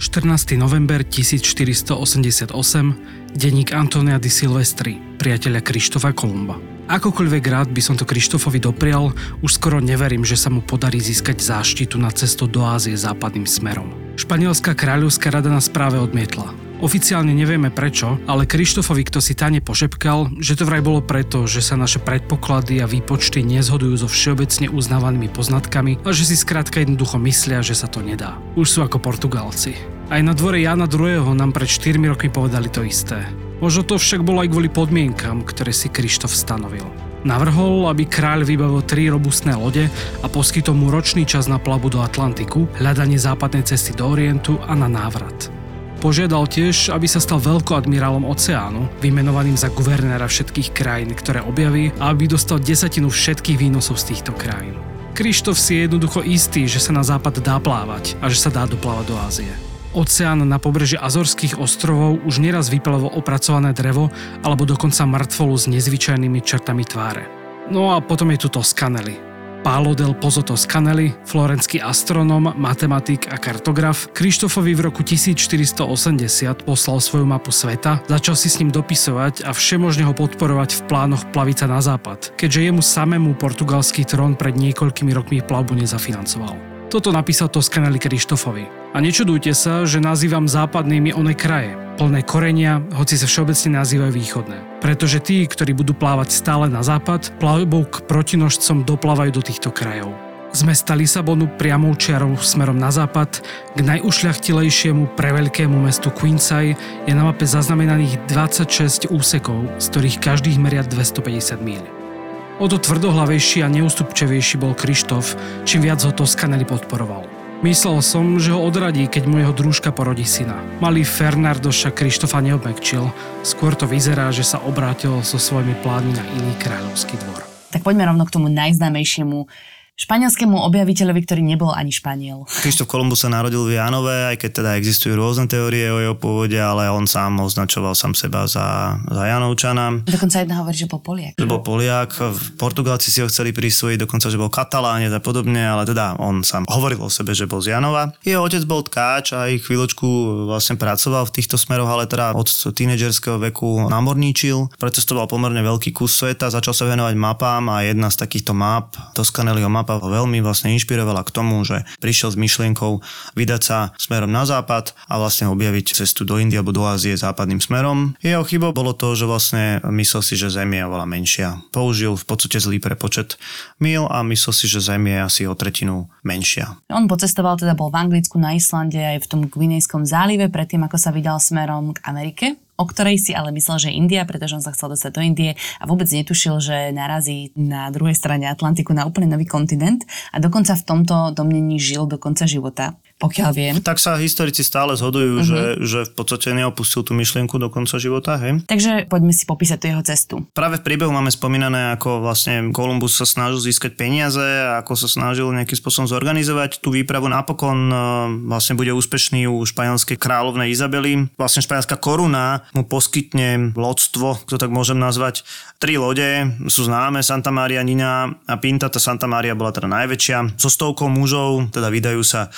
14. 0.00 0.56
november 0.56 1.04
1488, 1.04 2.56
denník 3.36 3.76
Antonia 3.76 4.16
di 4.16 4.32
Silvestri, 4.32 4.96
priateľa 5.20 5.60
Krištofa 5.60 6.16
Kolumba. 6.16 6.56
Akokoľvek 6.88 7.44
rád 7.46 7.68
by 7.70 7.82
som 7.84 8.00
to 8.00 8.08
Krištofovi 8.08 8.64
doprial, 8.64 9.12
už 9.44 9.60
skoro 9.60 9.78
neverím, 9.78 10.24
že 10.24 10.40
sa 10.40 10.48
mu 10.48 10.64
podarí 10.64 10.98
získať 10.98 11.38
záštitu 11.44 12.00
na 12.00 12.08
cestu 12.10 12.48
do 12.48 12.64
Ázie 12.64 12.96
západným 12.96 13.44
smerom. 13.44 13.92
Španielská 14.16 14.72
kráľovská 14.72 15.30
rada 15.30 15.52
nás 15.52 15.68
práve 15.68 16.00
odmietla. 16.00 16.69
Oficiálne 16.80 17.36
nevieme 17.36 17.68
prečo, 17.68 18.16
ale 18.24 18.48
Krištofovi 18.48 19.04
kto 19.04 19.20
si 19.20 19.36
tane 19.36 19.60
pošepkal, 19.60 20.40
že 20.40 20.56
to 20.56 20.64
vraj 20.64 20.80
bolo 20.80 21.04
preto, 21.04 21.44
že 21.44 21.60
sa 21.60 21.76
naše 21.76 22.00
predpoklady 22.00 22.80
a 22.80 22.88
výpočty 22.88 23.44
nezhodujú 23.44 24.00
so 24.00 24.08
všeobecne 24.08 24.72
uznávanými 24.72 25.28
poznatkami 25.28 26.00
a 26.00 26.16
že 26.16 26.24
si 26.24 26.40
skrátka 26.40 26.80
jednoducho 26.80 27.20
myslia, 27.20 27.60
že 27.60 27.76
sa 27.76 27.84
to 27.84 28.00
nedá. 28.00 28.40
Už 28.56 28.64
sú 28.64 28.78
ako 28.80 28.96
Portugalci. 28.96 29.76
Aj 30.08 30.24
na 30.24 30.32
dvore 30.32 30.64
Jana 30.64 30.88
II. 30.88 31.36
nám 31.36 31.52
pred 31.52 31.68
4 31.68 32.00
rokmi 32.00 32.32
povedali 32.32 32.72
to 32.72 32.80
isté. 32.80 33.28
Možno 33.60 33.84
to 33.84 34.00
však 34.00 34.24
bolo 34.24 34.40
aj 34.40 34.48
kvôli 34.48 34.72
podmienkam, 34.72 35.44
ktoré 35.44 35.76
si 35.76 35.92
Krištof 35.92 36.32
stanovil. 36.32 36.88
Navrhol, 37.28 37.92
aby 37.92 38.08
kráľ 38.08 38.48
vybavil 38.48 38.80
tri 38.88 39.12
robustné 39.12 39.52
lode 39.52 39.84
a 40.24 40.26
poskytol 40.32 40.72
mu 40.72 40.88
ročný 40.88 41.28
čas 41.28 41.44
na 41.44 41.60
plavu 41.60 41.92
do 41.92 42.00
Atlantiku, 42.00 42.64
hľadanie 42.80 43.20
západnej 43.20 43.68
cesty 43.68 43.92
do 43.92 44.08
Orientu 44.08 44.56
a 44.64 44.72
na 44.72 44.88
návrat. 44.88 45.59
Požiadal 46.00 46.48
tiež, 46.48 46.96
aby 46.96 47.04
sa 47.04 47.20
stal 47.20 47.36
veľkoadmirálom 47.44 48.24
oceánu, 48.24 48.88
vymenovaným 49.04 49.52
za 49.52 49.68
guvernéra 49.68 50.24
všetkých 50.24 50.72
krajín, 50.72 51.12
ktoré 51.12 51.44
objaví 51.44 51.92
a 52.00 52.08
aby 52.16 52.24
dostal 52.24 52.56
desatinu 52.56 53.12
všetkých 53.12 53.60
výnosov 53.60 54.00
z 54.00 54.16
týchto 54.16 54.32
krajín. 54.32 54.80
Krištof 55.12 55.60
si 55.60 55.76
je 55.76 55.84
jednoducho 55.84 56.24
istý, 56.24 56.64
že 56.64 56.80
sa 56.80 56.96
na 56.96 57.04
západ 57.04 57.44
dá 57.44 57.60
plávať 57.60 58.16
a 58.24 58.32
že 58.32 58.40
sa 58.40 58.48
dá 58.48 58.64
doplávať 58.64 59.04
do 59.12 59.16
Ázie. 59.20 59.52
Oceán 59.92 60.40
na 60.48 60.56
pobreží 60.56 60.96
Azorských 60.96 61.60
ostrovov 61.60 62.24
už 62.24 62.40
neraz 62.40 62.72
vyplavo 62.72 63.12
opracované 63.12 63.76
drevo 63.76 64.08
alebo 64.40 64.64
dokonca 64.64 65.04
mŕtvolu 65.04 65.54
s 65.60 65.68
nezvyčajnými 65.68 66.40
črtami 66.40 66.80
tváre. 66.88 67.28
No 67.68 67.92
a 67.92 68.00
potom 68.00 68.32
je 68.32 68.40
tu 68.40 68.48
Toskanely, 68.48 69.29
Pálo 69.60 69.92
del 69.92 70.16
Pozzo 70.16 70.40
Toscanelli, 70.40 71.12
florenský 71.28 71.84
astronóm, 71.84 72.48
matematik 72.56 73.28
a 73.28 73.36
kartograf, 73.36 74.08
Krištofovi 74.16 74.72
v 74.72 74.88
roku 74.88 75.04
1480 75.04 76.64
poslal 76.64 76.96
svoju 76.96 77.28
mapu 77.28 77.52
sveta, 77.52 78.00
začal 78.08 78.40
si 78.40 78.48
s 78.48 78.56
ním 78.56 78.72
dopisovať 78.72 79.44
a 79.44 79.52
všemožne 79.52 80.08
ho 80.08 80.16
podporovať 80.16 80.80
v 80.80 80.84
plánoch 80.88 81.28
plavica 81.36 81.68
na 81.68 81.84
západ, 81.84 82.32
keďže 82.40 82.72
jemu 82.72 82.80
samému 82.80 83.36
portugalský 83.36 84.08
trón 84.08 84.32
pred 84.32 84.56
niekoľkými 84.56 85.12
rokmi 85.12 85.44
plavbu 85.44 85.76
nezafinancoval. 85.76 86.79
Toto 86.90 87.14
napísal 87.14 87.46
Toscanelli 87.46 88.02
Krištofovi. 88.02 88.66
A 88.90 88.98
nečudujte 88.98 89.54
sa, 89.54 89.86
že 89.86 90.02
nazývam 90.02 90.50
západnými 90.50 91.14
one 91.14 91.38
kraje, 91.38 91.78
plné 91.94 92.26
korenia, 92.26 92.82
hoci 92.98 93.14
sa 93.14 93.30
všeobecne 93.30 93.78
nazývajú 93.78 94.10
východné. 94.10 94.58
Pretože 94.82 95.22
tí, 95.22 95.46
ktorí 95.46 95.70
budú 95.70 95.94
plávať 95.94 96.34
stále 96.34 96.66
na 96.66 96.82
západ, 96.82 97.30
plavbou 97.38 97.86
k 97.86 98.02
protinožcom 98.10 98.82
doplávajú 98.82 99.38
do 99.38 99.42
týchto 99.46 99.70
krajov. 99.70 100.10
Z 100.50 100.66
mesta 100.66 100.98
Lisabonu 100.98 101.46
priamou 101.46 101.94
čiarou 101.94 102.34
smerom 102.34 102.74
na 102.74 102.90
západ 102.90 103.38
k 103.78 103.78
najušľachtilejšiemu 103.86 105.14
preveľkému 105.14 105.78
mestu 105.78 106.10
Queensay 106.10 106.74
je 107.06 107.12
na 107.14 107.22
mape 107.22 107.46
zaznamenaných 107.46 108.26
26 108.26 109.14
úsekov, 109.14 109.62
z 109.78 109.86
ktorých 109.94 110.18
každých 110.18 110.58
meria 110.58 110.82
250 110.82 111.54
míľ. 111.62 111.99
O 112.60 112.68
to 112.68 112.76
tvrdohlavejší 112.76 113.64
a 113.64 113.72
neústupčevejší 113.72 114.60
bol 114.60 114.76
Krištof, 114.76 115.32
čím 115.64 115.88
viac 115.88 116.04
ho 116.04 116.12
Toskanelli 116.12 116.68
podporoval. 116.68 117.24
Myslel 117.64 118.04
som, 118.04 118.36
že 118.36 118.52
ho 118.52 118.60
odradí, 118.60 119.08
keď 119.08 119.24
mu 119.24 119.40
jeho 119.40 119.56
družka 119.56 119.88
porodí 119.96 120.28
syna. 120.28 120.60
Malý 120.76 121.00
Fernando 121.00 121.72
však 121.72 121.96
Krištofa 121.96 122.44
neobmekčil. 122.44 123.08
Skôr 123.40 123.72
to 123.72 123.88
vyzerá, 123.88 124.28
že 124.28 124.44
sa 124.44 124.60
obrátil 124.60 125.24
so 125.24 125.40
svojimi 125.40 125.72
plánmi 125.80 126.12
na 126.12 126.24
iný 126.36 126.52
kráľovský 126.60 127.16
dvor. 127.24 127.48
Tak 127.72 127.80
poďme 127.80 128.12
rovno 128.12 128.28
k 128.28 128.34
tomu 128.36 128.52
najznámejšiemu 128.52 129.48
španielskému 130.00 130.56
objaviteľovi, 130.64 131.20
ktorý 131.28 131.42
nebol 131.44 131.68
ani 131.76 131.92
Španiel. 131.92 132.48
Krištof 132.48 132.88
Kolumbus 132.88 133.20
sa 133.20 133.28
narodil 133.28 133.60
v 133.68 133.76
Janove, 133.76 134.32
aj 134.32 134.40
keď 134.40 134.50
teda 134.64 134.70
existujú 134.80 135.12
rôzne 135.12 135.44
teórie 135.44 135.92
o 135.92 136.00
jeho 136.00 136.16
pôvode, 136.16 136.56
ale 136.56 136.88
on 136.88 137.04
sám 137.04 137.36
označoval 137.44 137.92
sám 137.92 138.16
seba 138.16 138.48
za, 138.48 138.96
za 139.04 139.22
Janovčana. 139.28 140.08
Dokonca 140.08 140.40
jedna 140.40 140.64
hovorí, 140.64 140.76
že 140.80 140.88
bol 140.88 141.04
Poliak. 141.04 141.36
Že 141.36 141.44
bol 141.44 141.60
Poliak, 141.60 142.16
Portugalci 142.56 143.12
si 143.12 143.20
ho 143.20 143.28
chceli 143.28 143.52
prisvojiť, 143.52 144.00
dokonca, 144.00 144.32
že 144.32 144.40
bol 144.40 144.48
Katalánec 144.48 145.12
a 145.12 145.20
podobne, 145.20 145.60
ale 145.60 145.84
teda 145.84 146.16
on 146.16 146.40
sám 146.40 146.64
hovoril 146.72 147.04
o 147.04 147.12
sebe, 147.12 147.36
že 147.36 147.44
bol 147.44 147.60
z 147.60 147.76
Janova. 147.76 148.16
Jeho 148.24 148.40
otec 148.40 148.64
bol 148.64 148.80
tkáč 148.80 149.36
a 149.36 149.52
aj 149.52 149.68
chvíľočku 149.68 150.08
vlastne 150.48 150.80
pracoval 150.80 151.28
v 151.28 151.34
týchto 151.36 151.60
smeroch, 151.60 151.92
ale 151.92 152.08
teda 152.08 152.32
od 152.32 152.48
tínedžerského 152.48 153.36
veku 153.52 153.92
namorníčil, 153.92 154.72
precestoval 154.80 155.28
pomerne 155.28 155.60
veľký 155.60 155.92
kus 155.92 156.16
sveta, 156.16 156.48
začal 156.48 156.72
sa 156.72 156.88
venovať 156.88 157.14
mapám 157.20 157.68
a 157.68 157.84
jedna 157.84 158.08
z 158.08 158.16
takýchto 158.22 158.56
map, 158.56 158.96
Toscanelliho 159.12 159.68
mapa 159.68 159.89
ho 159.98 160.06
veľmi 160.06 160.38
vlastne 160.44 160.70
inšpirovala 160.76 161.26
k 161.26 161.34
tomu, 161.34 161.58
že 161.66 161.82
prišiel 161.98 162.30
s 162.30 162.38
myšlienkou 162.38 163.02
vydať 163.34 163.62
sa 163.64 163.78
smerom 163.98 164.30
na 164.30 164.46
západ 164.46 164.94
a 165.10 165.18
vlastne 165.18 165.50
objaviť 165.50 165.98
cestu 165.98 166.22
do 166.22 166.38
Indie 166.38 166.60
alebo 166.60 166.76
do 166.76 166.86
Ázie 166.86 167.18
západným 167.18 167.58
smerom. 167.58 168.14
Jeho 168.22 168.46
chybou 168.46 168.70
bolo 168.70 168.94
to, 168.94 169.16
že 169.16 169.26
vlastne 169.26 169.80
myslel 169.88 170.22
si, 170.22 170.34
že 170.38 170.52
Zem 170.52 170.70
je 170.76 170.86
oveľa 170.86 171.06
menšia. 171.08 171.48
Použil 171.74 172.14
v 172.14 172.24
podstate 172.28 172.60
zlý 172.60 172.78
prepočet 172.78 173.40
mil 173.80 174.06
a 174.06 174.22
myslel 174.22 174.52
si, 174.54 174.66
že 174.70 174.84
Zem 174.84 175.08
je 175.08 175.18
asi 175.18 175.42
o 175.48 175.54
tretinu 175.56 176.06
menšia. 176.22 176.76
On 176.92 177.08
pocestoval, 177.08 177.56
teda 177.56 177.72
bol 177.72 177.88
v 177.88 177.98
Anglicku, 177.98 178.36
na 178.36 178.54
Islande 178.54 179.00
aj 179.00 179.24
v 179.24 179.26
tom 179.26 179.40
Gvinejskom 179.48 180.04
zálive, 180.04 180.52
predtým 180.52 180.84
ako 180.84 180.96
sa 181.00 181.10
vydal 181.10 181.40
smerom 181.40 181.96
k 181.96 182.04
Amerike 182.04 182.46
o 182.80 182.84
ktorej 182.88 183.20
si 183.20 183.36
ale 183.36 183.52
myslel, 183.52 183.76
že 183.76 183.90
India, 183.92 184.24
pretože 184.24 184.56
on 184.56 184.64
sa 184.64 184.72
chcel 184.72 184.96
dostať 184.96 185.12
do 185.12 185.20
Indie 185.20 185.52
a 185.76 185.84
vôbec 185.84 186.08
netušil, 186.08 186.56
že 186.64 186.76
narazí 186.96 187.52
na 187.52 187.92
druhej 187.92 188.16
strane 188.16 188.48
Atlantiku 188.48 188.96
na 188.96 189.04
úplne 189.04 189.28
nový 189.28 189.44
kontinent 189.44 190.08
a 190.32 190.40
dokonca 190.40 190.72
v 190.72 190.86
tomto 190.88 191.36
domnení 191.36 191.76
žil 191.76 192.08
do 192.08 192.16
konca 192.16 192.48
života. 192.48 192.96
Pokiaľ 193.20 193.50
viem. 193.52 193.74
Tak 193.84 194.00
sa 194.00 194.16
historici 194.16 194.64
stále 194.64 194.96
zhodujú, 194.96 195.44
uh-huh. 195.44 195.46
že, 195.46 195.62
že 195.84 195.98
v 196.08 196.12
podstate 196.16 196.56
neopustil 196.56 197.04
tú 197.04 197.12
myšlienku 197.12 197.60
do 197.60 197.68
konca 197.68 198.00
života, 198.00 198.40
hej? 198.40 198.64
Takže 198.64 199.06
poďme 199.12 199.36
si 199.36 199.44
popísať 199.44 199.76
tú 199.76 199.86
jeho 199.92 200.02
cestu. 200.02 200.34
Práve 200.56 200.80
v 200.80 200.86
príbehu 200.88 201.12
máme 201.12 201.28
spomínané, 201.28 201.92
ako 202.00 202.24
vlastne 202.24 202.72
Kolumbus 202.72 203.20
sa 203.20 203.28
snažil 203.28 203.60
získať 203.60 204.00
peniaze 204.00 204.40
a 204.40 204.80
ako 204.80 204.96
sa 204.96 205.08
snažil 205.12 205.52
nejakým 205.52 205.76
spôsobom 205.76 206.08
zorganizovať 206.08 206.80
tú 206.80 206.96
výpravu. 206.96 207.28
Napokon 207.28 207.92
uh, 207.92 208.00
vlastne 208.48 208.80
bude 208.80 208.96
úspešný 208.96 209.44
u 209.44 209.60
španielskej 209.68 210.16
kráľovnej 210.16 210.72
Izabely. 210.72 211.28
Vlastne 211.36 211.60
španielská 211.60 212.00
koruna 212.00 212.64
mu 212.72 212.88
poskytne 212.88 213.76
lodstvo, 213.76 214.40
kto 214.48 214.56
tak 214.56 214.72
môžem 214.72 214.96
nazvať. 214.96 215.44
Tri 215.76 216.00
lode 216.00 216.56
sú 216.72 216.88
známe, 216.88 217.20
Santa 217.20 217.52
Maria, 217.52 217.84
Nina 217.84 218.32
a 218.48 218.54
Pinta. 218.56 218.88
Tá 218.88 219.00
Santa 219.00 219.28
Maria 219.28 219.52
bola 219.52 219.72
teda 219.72 219.88
najväčšia. 219.88 220.56
So 220.56 220.72
stovkou 220.72 221.12
mužov, 221.12 221.72
teda 221.72 221.92
vydajú 221.92 222.20
sa 222.24 222.48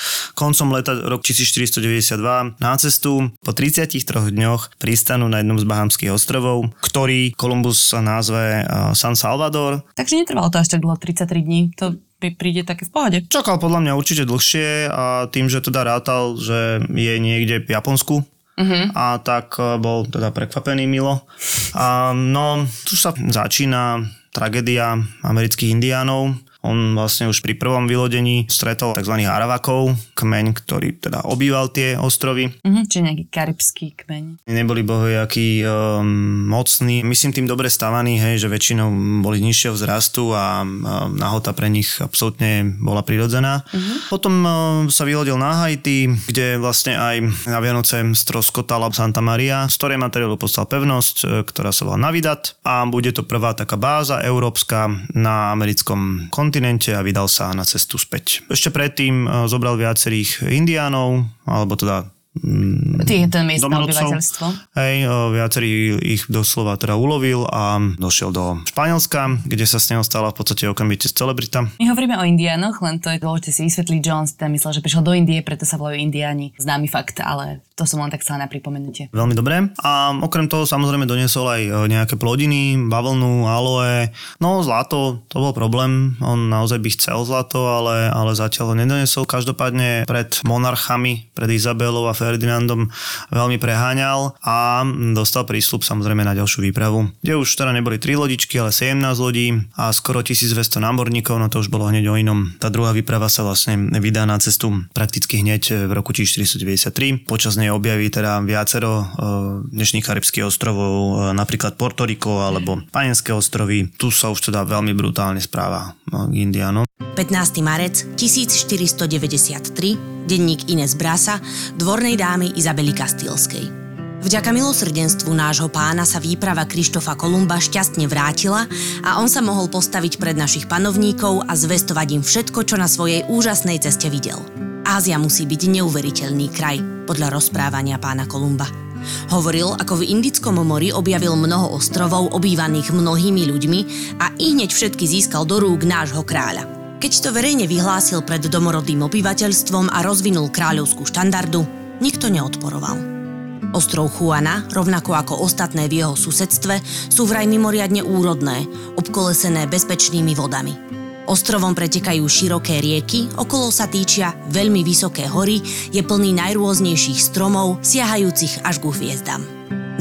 koncom 0.52 0.76
leta 0.76 0.92
rok 1.08 1.24
1492 1.24 2.60
na 2.60 2.76
cestu. 2.76 3.32
Po 3.40 3.56
33 3.56 4.04
dňoch 4.36 4.76
pristanú 4.76 5.32
na 5.32 5.40
jednom 5.40 5.56
z 5.56 5.64
Bahamských 5.64 6.12
ostrovov, 6.12 6.76
ktorý 6.84 7.32
Kolumbus 7.32 7.88
sa 7.88 8.04
názve 8.04 8.68
San 8.92 9.16
Salvador. 9.16 9.80
Takže 9.96 10.20
netrvalo 10.20 10.52
to 10.52 10.60
až 10.60 10.76
tak 10.76 10.84
dlho, 10.84 11.00
33 11.00 11.40
dní. 11.40 11.72
To 11.80 11.96
mi 12.20 12.36
príde 12.36 12.68
také 12.68 12.84
v 12.84 12.92
pohode. 12.92 13.18
Čakal 13.32 13.56
podľa 13.56 13.80
mňa 13.80 13.92
určite 13.96 14.28
dlhšie 14.28 14.92
a 14.92 15.24
tým, 15.32 15.48
že 15.48 15.64
teda 15.64 15.88
rátal, 15.88 16.36
že 16.36 16.84
je 16.84 17.14
niekde 17.16 17.64
v 17.64 17.72
Japonsku, 17.72 18.28
Uh-huh. 18.52 18.84
A 18.92 19.16
tak 19.16 19.56
e, 19.56 19.80
bol 19.80 20.04
teda 20.04 20.28
prekvapený 20.28 20.84
Milo. 20.84 21.24
A, 21.72 22.12
no, 22.12 22.68
tu 22.84 23.00
sa 23.00 23.16
začína 23.16 24.04
tragédia 24.28 25.00
amerických 25.24 25.72
indiánov 25.72 26.36
on 26.62 26.94
vlastne 26.94 27.26
už 27.26 27.42
pri 27.42 27.58
prvom 27.58 27.90
vylodení 27.90 28.46
stretol 28.46 28.94
tzv. 28.94 29.26
Aravakov, 29.26 29.98
kmeň, 30.14 30.46
ktorý 30.54 30.94
teda 31.02 31.26
obýval 31.26 31.74
tie 31.74 31.98
ostrovy. 31.98 32.54
Mhm, 32.62 32.86
čiže 32.86 33.02
nejaký 33.02 33.24
karibský 33.28 33.86
kmeň. 33.98 34.46
Neboli 34.46 34.86
bohojakí 34.86 35.66
um, 35.66 36.46
mocní, 36.46 37.02
myslím 37.02 37.34
tým 37.34 37.46
dobre 37.50 37.66
stavaní, 37.66 38.22
hej, 38.22 38.38
že 38.38 38.48
väčšinou 38.48 38.88
boli 39.26 39.42
nižšieho 39.42 39.74
vzrastu 39.74 40.30
a 40.30 40.62
um, 40.62 40.86
nahota 41.18 41.50
pre 41.50 41.66
nich 41.66 41.98
absolútne 41.98 42.78
bola 42.78 43.02
prirodzená. 43.02 43.66
Uh-huh. 43.66 43.98
Potom 44.06 44.34
um, 44.42 44.46
sa 44.86 45.02
vylodil 45.02 45.34
na 45.34 45.66
Haiti, 45.66 46.06
kde 46.30 46.62
vlastne 46.62 46.94
aj 46.94 47.16
na 47.50 47.58
Vianoce 47.58 48.06
stroskotala 48.14 48.94
Santa 48.94 49.18
Maria, 49.18 49.66
z 49.66 49.74
ktorej 49.78 49.98
materiálu 49.98 50.38
postal 50.38 50.70
pevnosť, 50.70 51.16
e, 51.22 51.26
ktorá 51.46 51.74
sa 51.74 51.88
volá 51.88 51.98
Navidad 51.98 52.54
a 52.62 52.84
bude 52.86 53.10
to 53.10 53.24
prvá 53.26 53.56
taká 53.56 53.80
báza 53.80 54.20
európska 54.22 54.90
na 55.16 55.50
americkom 55.54 56.28
kontinente 56.30 56.51
kontinente 56.52 56.92
a 56.92 57.00
vydal 57.00 57.32
sa 57.32 57.48
na 57.56 57.64
cestu 57.64 57.96
späť. 57.96 58.44
Ešte 58.52 58.68
predtým 58.68 59.24
eh, 59.24 59.30
zobral 59.48 59.80
viacerých 59.80 60.44
indiánov, 60.52 61.24
alebo 61.48 61.80
teda 61.80 62.12
Mm, 62.32 63.04
Tý, 63.04 63.28
ten 63.28 63.44
miestne 63.44 63.68
obyvateľstvo. 63.68 64.72
Hej, 64.72 65.04
viacerý 65.36 66.00
ich 66.00 66.24
doslova 66.32 66.80
teda 66.80 66.96
ulovil 66.96 67.44
a 67.44 67.76
došiel 68.00 68.32
do 68.32 68.56
Španielska, 68.72 69.44
kde 69.44 69.68
sa 69.68 69.76
s 69.76 69.92
neho 69.92 70.00
stala 70.00 70.32
v 70.32 70.40
podstate 70.40 70.64
okamžite 70.64 71.12
celebrita. 71.12 71.68
My 71.76 71.92
hovoríme 71.92 72.16
o 72.16 72.24
indiánoch, 72.24 72.80
len 72.80 73.04
to 73.04 73.12
je 73.12 73.20
dôležité 73.20 73.52
si 73.52 73.68
vysvetliť, 73.68 74.00
že 74.00 74.12
on 74.16 74.24
si 74.24 74.40
tam 74.40 74.48
myslel, 74.56 74.72
že 74.72 74.80
prišiel 74.80 75.04
do 75.04 75.12
Indie, 75.12 75.44
preto 75.44 75.68
sa 75.68 75.76
volajú 75.76 76.00
indiáni. 76.00 76.56
Známy 76.56 76.88
fakt, 76.88 77.20
ale 77.20 77.60
to 77.74 77.88
som 77.88 78.00
len 78.04 78.12
tak 78.12 78.20
chcela 78.20 78.44
na 78.44 78.48
pripomenutie. 78.48 79.08
Veľmi 79.12 79.32
dobré. 79.36 79.72
A 79.80 80.12
okrem 80.20 80.46
toho 80.46 80.68
samozrejme 80.68 81.08
doniesol 81.08 81.48
aj 81.48 81.62
e, 81.62 81.70
nejaké 81.88 82.14
plodiny, 82.20 82.76
bavlnu, 82.88 83.48
aloe. 83.48 84.12
No 84.38 84.60
zlato, 84.60 85.24
to 85.32 85.36
bol 85.40 85.56
problém. 85.56 86.16
On 86.20 86.48
naozaj 86.48 86.78
by 86.78 86.90
chcel 86.92 87.24
zlato, 87.24 87.64
ale, 87.68 88.12
ale 88.12 88.36
zatiaľ 88.36 88.72
ho 88.72 88.74
nedoniesol. 88.76 89.24
Každopádne 89.24 90.04
pred 90.04 90.30
monarchami, 90.44 91.32
pred 91.32 91.50
Izabelou 91.52 92.08
a 92.08 92.14
Ferdinandom 92.16 92.92
veľmi 93.32 93.56
preháňal 93.56 94.36
a 94.44 94.84
dostal 95.16 95.48
prísľub 95.48 95.84
samozrejme 95.84 96.22
na 96.22 96.36
ďalšiu 96.36 96.68
výpravu, 96.70 97.08
kde 97.24 97.40
už 97.40 97.48
teda 97.56 97.72
neboli 97.72 97.96
3 97.96 98.18
lodičky, 98.18 98.60
ale 98.60 98.74
17 98.74 99.00
lodí 99.18 99.54
a 99.78 99.90
skoro 99.94 100.20
1200 100.20 100.82
námorníkov, 100.82 101.40
no 101.40 101.48
to 101.48 101.62
už 101.62 101.72
bolo 101.72 101.88
hneď 101.88 102.08
o 102.10 102.18
inom. 102.18 102.52
Tá 102.60 102.68
druhá 102.68 102.92
výprava 102.92 103.32
sa 103.32 103.46
vlastne 103.46 103.88
vydá 103.98 104.28
na 104.28 104.36
cestu 104.38 104.70
prakticky 104.92 105.40
hneď 105.40 105.88
v 105.88 105.92
roku 105.92 106.12
1493. 106.12 107.24
Počas 107.24 107.56
nej 107.62 107.70
objaví 107.70 108.10
teda 108.10 108.42
viacero 108.42 108.90
e, 108.98 109.04
dnešných 109.70 110.02
karibských 110.02 110.50
ostrovov, 110.50 111.30
e, 111.30 111.30
napríklad 111.30 111.78
Porto 111.78 112.02
Rico 112.02 112.42
alebo 112.42 112.82
Panenské 112.90 113.30
ostrovy. 113.30 113.86
Tu 113.94 114.10
sa 114.10 114.34
už 114.34 114.50
teda 114.50 114.66
veľmi 114.66 114.90
brutálne 114.98 115.38
správa 115.38 115.94
e, 116.10 116.42
Indianom. 116.42 116.82
15. 117.14 117.62
marec 117.62 118.02
1493 118.18 120.26
denník 120.26 120.74
Ines 120.74 120.98
Brasa, 120.98 121.38
dvornej 121.78 122.18
dámy 122.18 122.58
Izabely 122.58 122.90
Kastilskej. 122.90 123.78
Vďaka 124.22 124.54
milosrdenstvu 124.54 125.34
nášho 125.34 125.66
pána 125.66 126.06
sa 126.06 126.22
výprava 126.22 126.62
Krištofa 126.62 127.18
Kolumba 127.18 127.58
šťastne 127.58 128.06
vrátila 128.06 128.70
a 129.02 129.18
on 129.18 129.26
sa 129.26 129.42
mohol 129.42 129.66
postaviť 129.66 130.22
pred 130.22 130.38
našich 130.38 130.70
panovníkov 130.70 131.42
a 131.42 131.58
zvestovať 131.58 132.08
im 132.14 132.22
všetko, 132.22 132.62
čo 132.62 132.78
na 132.78 132.86
svojej 132.86 133.26
úžasnej 133.26 133.82
ceste 133.82 134.06
videl. 134.06 134.38
Ázia 134.92 135.16
musí 135.16 135.48
byť 135.48 135.80
neuveriteľný 135.80 136.52
kraj, 136.52 136.76
podľa 137.08 137.32
rozprávania 137.32 137.96
pána 137.96 138.28
Kolumba. 138.28 138.68
Hovoril, 139.32 139.72
ako 139.72 140.04
v 140.04 140.12
Indickom 140.12 140.60
mori 140.60 140.92
objavil 140.92 141.32
mnoho 141.32 141.72
ostrovov 141.80 142.28
obývaných 142.36 142.92
mnohými 142.92 143.48
ľuďmi 143.48 143.80
a 144.20 144.36
i 144.36 144.52
hneď 144.52 144.68
všetky 144.68 145.08
získal 145.08 145.48
do 145.48 145.64
rúk 145.64 145.88
nášho 145.88 146.20
kráľa. 146.20 146.68
Keď 147.00 147.12
to 147.24 147.32
verejne 147.32 147.64
vyhlásil 147.64 148.20
pred 148.20 148.44
domorodým 148.44 149.00
obyvateľstvom 149.08 149.88
a 149.88 150.04
rozvinul 150.04 150.52
kráľovskú 150.52 151.08
štandardu, 151.08 151.64
nikto 152.04 152.28
neodporoval. 152.28 153.00
Ostrov 153.72 154.12
Juana, 154.12 154.68
rovnako 154.76 155.16
ako 155.16 155.34
ostatné 155.40 155.88
v 155.88 156.04
jeho 156.04 156.20
susedstve, 156.20 156.84
sú 157.08 157.24
vraj 157.24 157.48
mimoriadne 157.48 158.04
úrodné, 158.04 158.68
obkolesené 159.00 159.64
bezpečnými 159.72 160.36
vodami. 160.36 161.01
Ostrovom 161.30 161.70
pretekajú 161.72 162.26
široké 162.26 162.82
rieky, 162.82 163.30
okolo 163.38 163.70
sa 163.70 163.86
týčia 163.86 164.34
veľmi 164.50 164.82
vysoké 164.82 165.30
hory, 165.30 165.62
je 165.94 166.02
plný 166.02 166.34
najrôznejších 166.34 167.20
stromov, 167.22 167.78
siahajúcich 167.78 168.66
až 168.66 168.82
ku 168.82 168.90
hviezdam. 168.90 169.46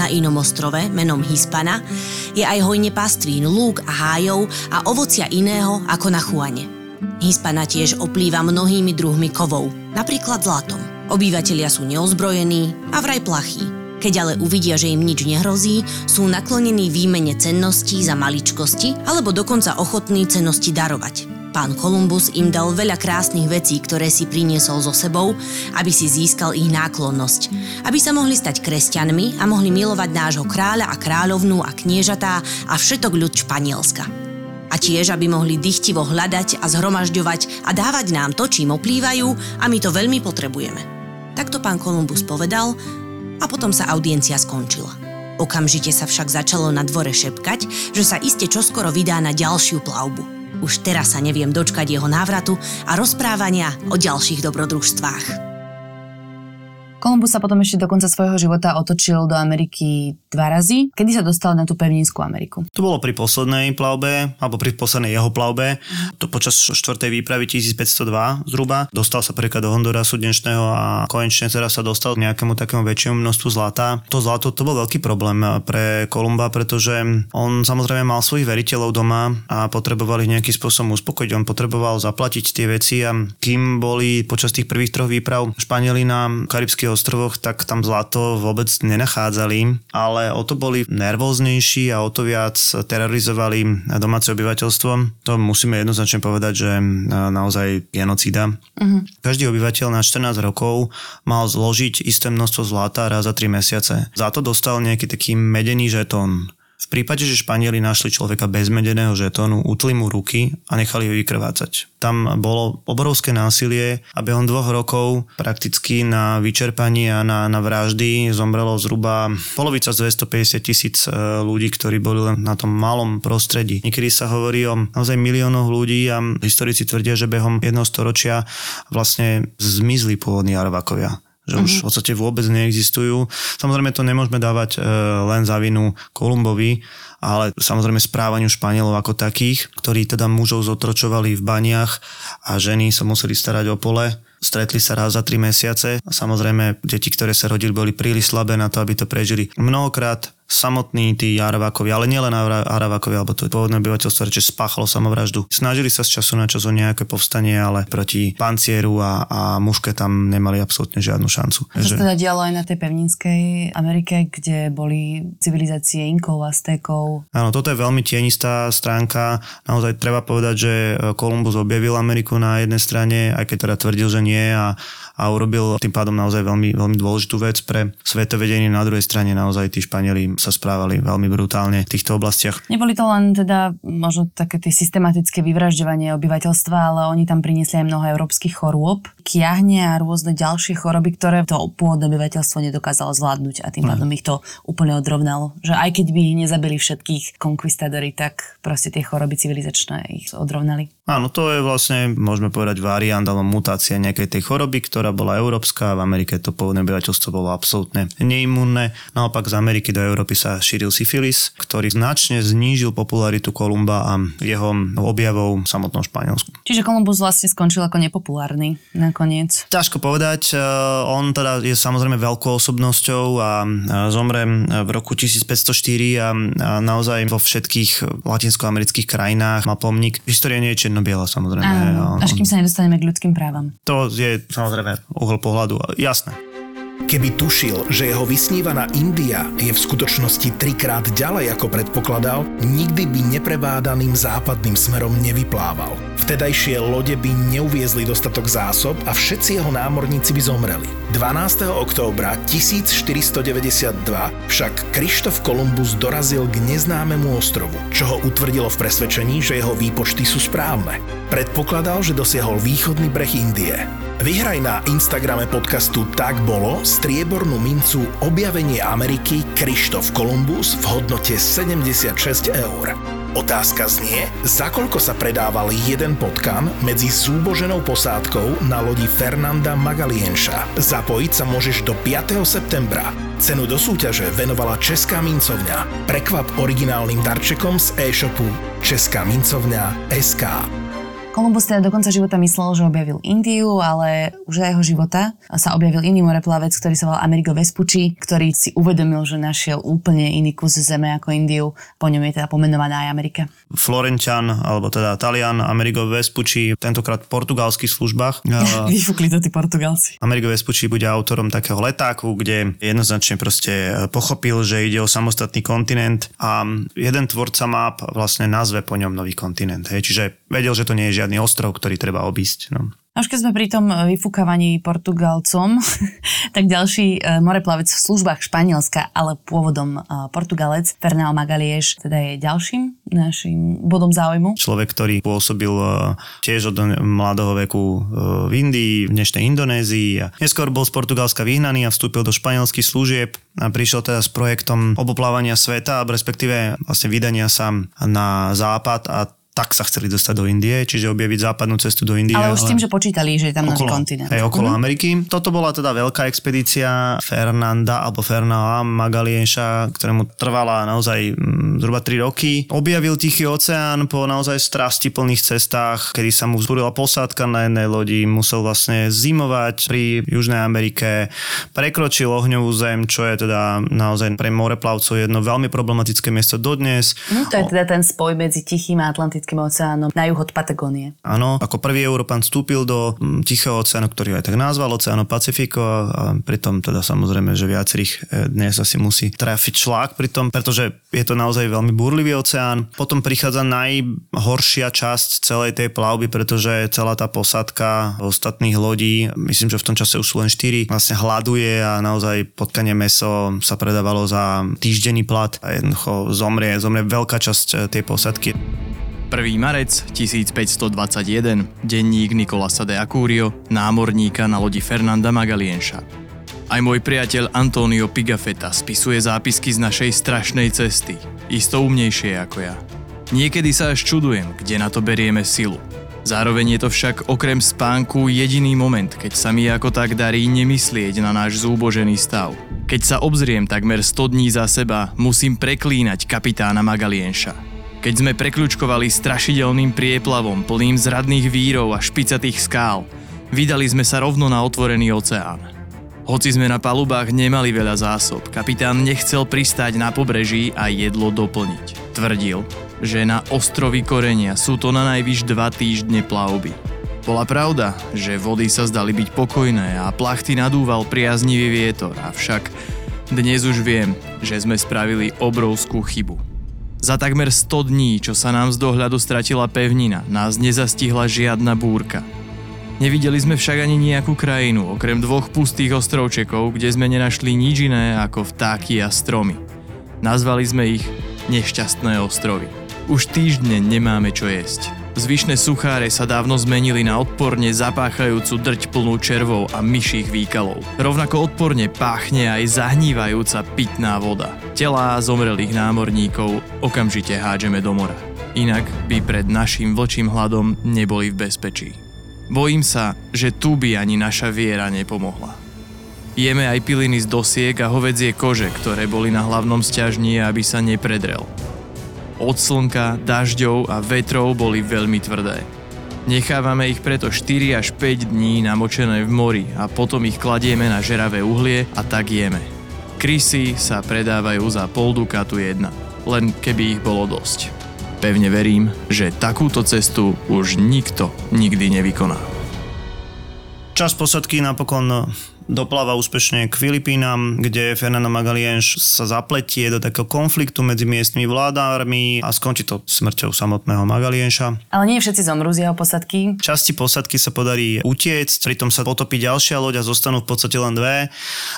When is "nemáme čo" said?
483.82-484.46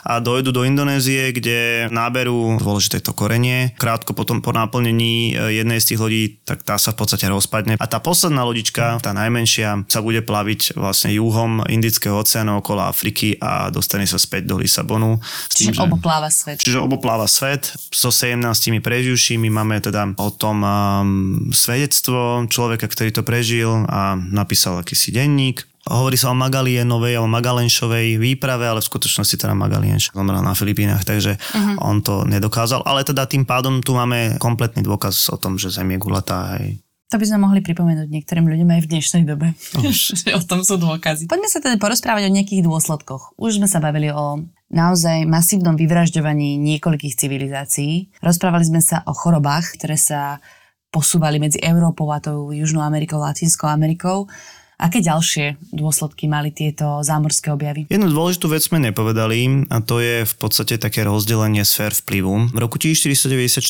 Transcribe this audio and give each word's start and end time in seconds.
a 0.05 0.13
dojdu 0.21 0.53
do 0.53 0.61
Indonézie, 0.63 1.33
kde 1.33 1.89
náberú 1.89 2.61
dôležité 2.61 3.01
to 3.01 3.11
korenie. 3.11 3.73
Krátko 3.81 4.13
potom 4.13 4.39
po 4.39 4.53
naplnení 4.53 5.33
e, 5.33 5.59
jednej 5.59 5.81
z 5.81 5.93
tých 5.93 5.99
lodí, 5.99 6.23
tak 6.45 6.61
tá 6.61 6.77
sa 6.77 6.93
v 6.93 7.03
podstate 7.03 7.25
rozpadne. 7.25 7.75
A 7.81 7.85
tá 7.89 7.97
posledná 7.97 8.45
lodička, 8.45 9.01
tá 9.01 9.11
najmenšia, 9.11 9.89
sa 9.89 9.99
bude 10.05 10.21
plaviť 10.21 10.77
vlastne 10.77 11.09
juhom 11.09 11.65
Indického 11.67 12.19
oceánu 12.21 12.61
okolo 12.61 12.85
Afriky 12.85 13.35
a 13.41 13.72
dostane 13.73 14.05
sa 14.05 14.21
späť 14.21 14.45
do 14.45 14.61
Lisabonu. 14.61 15.17
Čiže 15.49 15.73
tým, 15.73 15.89
obopláva 15.89 16.29
svet. 16.29 16.61
Čiže 16.61 16.79
obopláva 16.79 17.25
svet. 17.25 17.73
So 17.89 18.13
17 18.13 18.37
preživšími 18.79 19.49
máme 19.49 19.81
teda 19.81 20.13
o 20.21 20.29
tom 20.29 20.61
um, 20.61 20.69
svedectvo 21.49 22.45
človeka, 22.45 22.85
ktorý 22.85 23.09
to 23.09 23.25
prežil 23.25 23.89
a 23.89 24.13
napísal 24.15 24.77
akýsi 24.77 25.09
denník. 25.09 25.65
Hovorí 25.83 26.15
sa 26.15 26.31
o 26.31 26.35
Magalienovej 26.37 27.19
alebo 27.19 27.27
Magalenšovej 27.27 28.15
výprave, 28.15 28.71
ale 28.71 28.79
v 28.79 28.87
skutočnosti 28.87 29.35
teda 29.35 29.51
Magalienš 29.51 30.15
zomrel 30.15 30.39
na 30.39 30.55
Filipínach, 30.55 31.03
takže 31.03 31.35
uh-huh. 31.35 31.75
on 31.83 31.99
to 31.99 32.23
nedokázal. 32.23 32.87
Ale 32.87 33.03
teda 33.03 33.27
tým 33.27 33.43
pádom 33.43 33.83
tu 33.83 33.91
máme 33.91 34.39
kompletný 34.39 34.79
dôkaz 34.79 35.27
o 35.35 35.37
tom, 35.41 35.59
že 35.59 35.75
Zem 35.75 35.91
je 35.91 35.99
gulatá. 35.99 36.55
Hej. 36.55 36.79
To 37.13 37.21
by 37.21 37.29
sme 37.29 37.45
mohli 37.45 37.61
pripomenúť 37.61 38.09
niektorým 38.09 38.49
ľuďom 38.49 38.73
aj 38.73 38.81
v 38.81 38.89
dnešnej 38.89 39.23
dobe. 39.29 39.53
že 40.17 40.33
o 40.33 40.41
tom 40.41 40.65
sú 40.65 40.81
dôkazy. 40.81 41.29
Poďme 41.29 41.45
sa 41.45 41.61
teda 41.61 41.77
porozprávať 41.77 42.25
o 42.25 42.33
nejakých 42.33 42.65
dôsledkoch. 42.65 43.37
Už 43.37 43.61
sme 43.61 43.69
sa 43.69 43.77
bavili 43.77 44.09
o 44.09 44.41
naozaj 44.73 45.29
masívnom 45.29 45.77
vyvražďovaní 45.77 46.57
niekoľkých 46.57 47.13
civilizácií. 47.13 48.09
Rozprávali 48.17 48.65
sme 48.65 48.81
sa 48.81 49.05
o 49.05 49.13
chorobách, 49.13 49.77
ktoré 49.77 49.93
sa 49.93 50.41
posúvali 50.89 51.37
medzi 51.37 51.61
Európou 51.61 52.09
a 52.09 52.17
tou 52.17 52.49
Južnou 52.49 52.81
Amerikou, 52.81 53.21
Latinskou 53.21 53.69
Amerikou. 53.69 54.25
Aké 54.83 54.99
ďalšie 54.99 55.71
dôsledky 55.71 56.27
mali 56.27 56.51
tieto 56.51 56.99
zámorské 57.07 57.55
objavy? 57.55 57.87
Jednu 57.87 58.11
dôležitú 58.11 58.51
vec 58.51 58.67
sme 58.67 58.83
nepovedali 58.83 59.71
a 59.71 59.79
to 59.79 60.03
je 60.03 60.27
v 60.27 60.35
podstate 60.35 60.75
také 60.75 61.07
rozdelenie 61.07 61.63
sfér 61.63 61.95
vplyvu. 61.95 62.51
V 62.51 62.59
roku 62.59 62.75
1494 62.75 63.63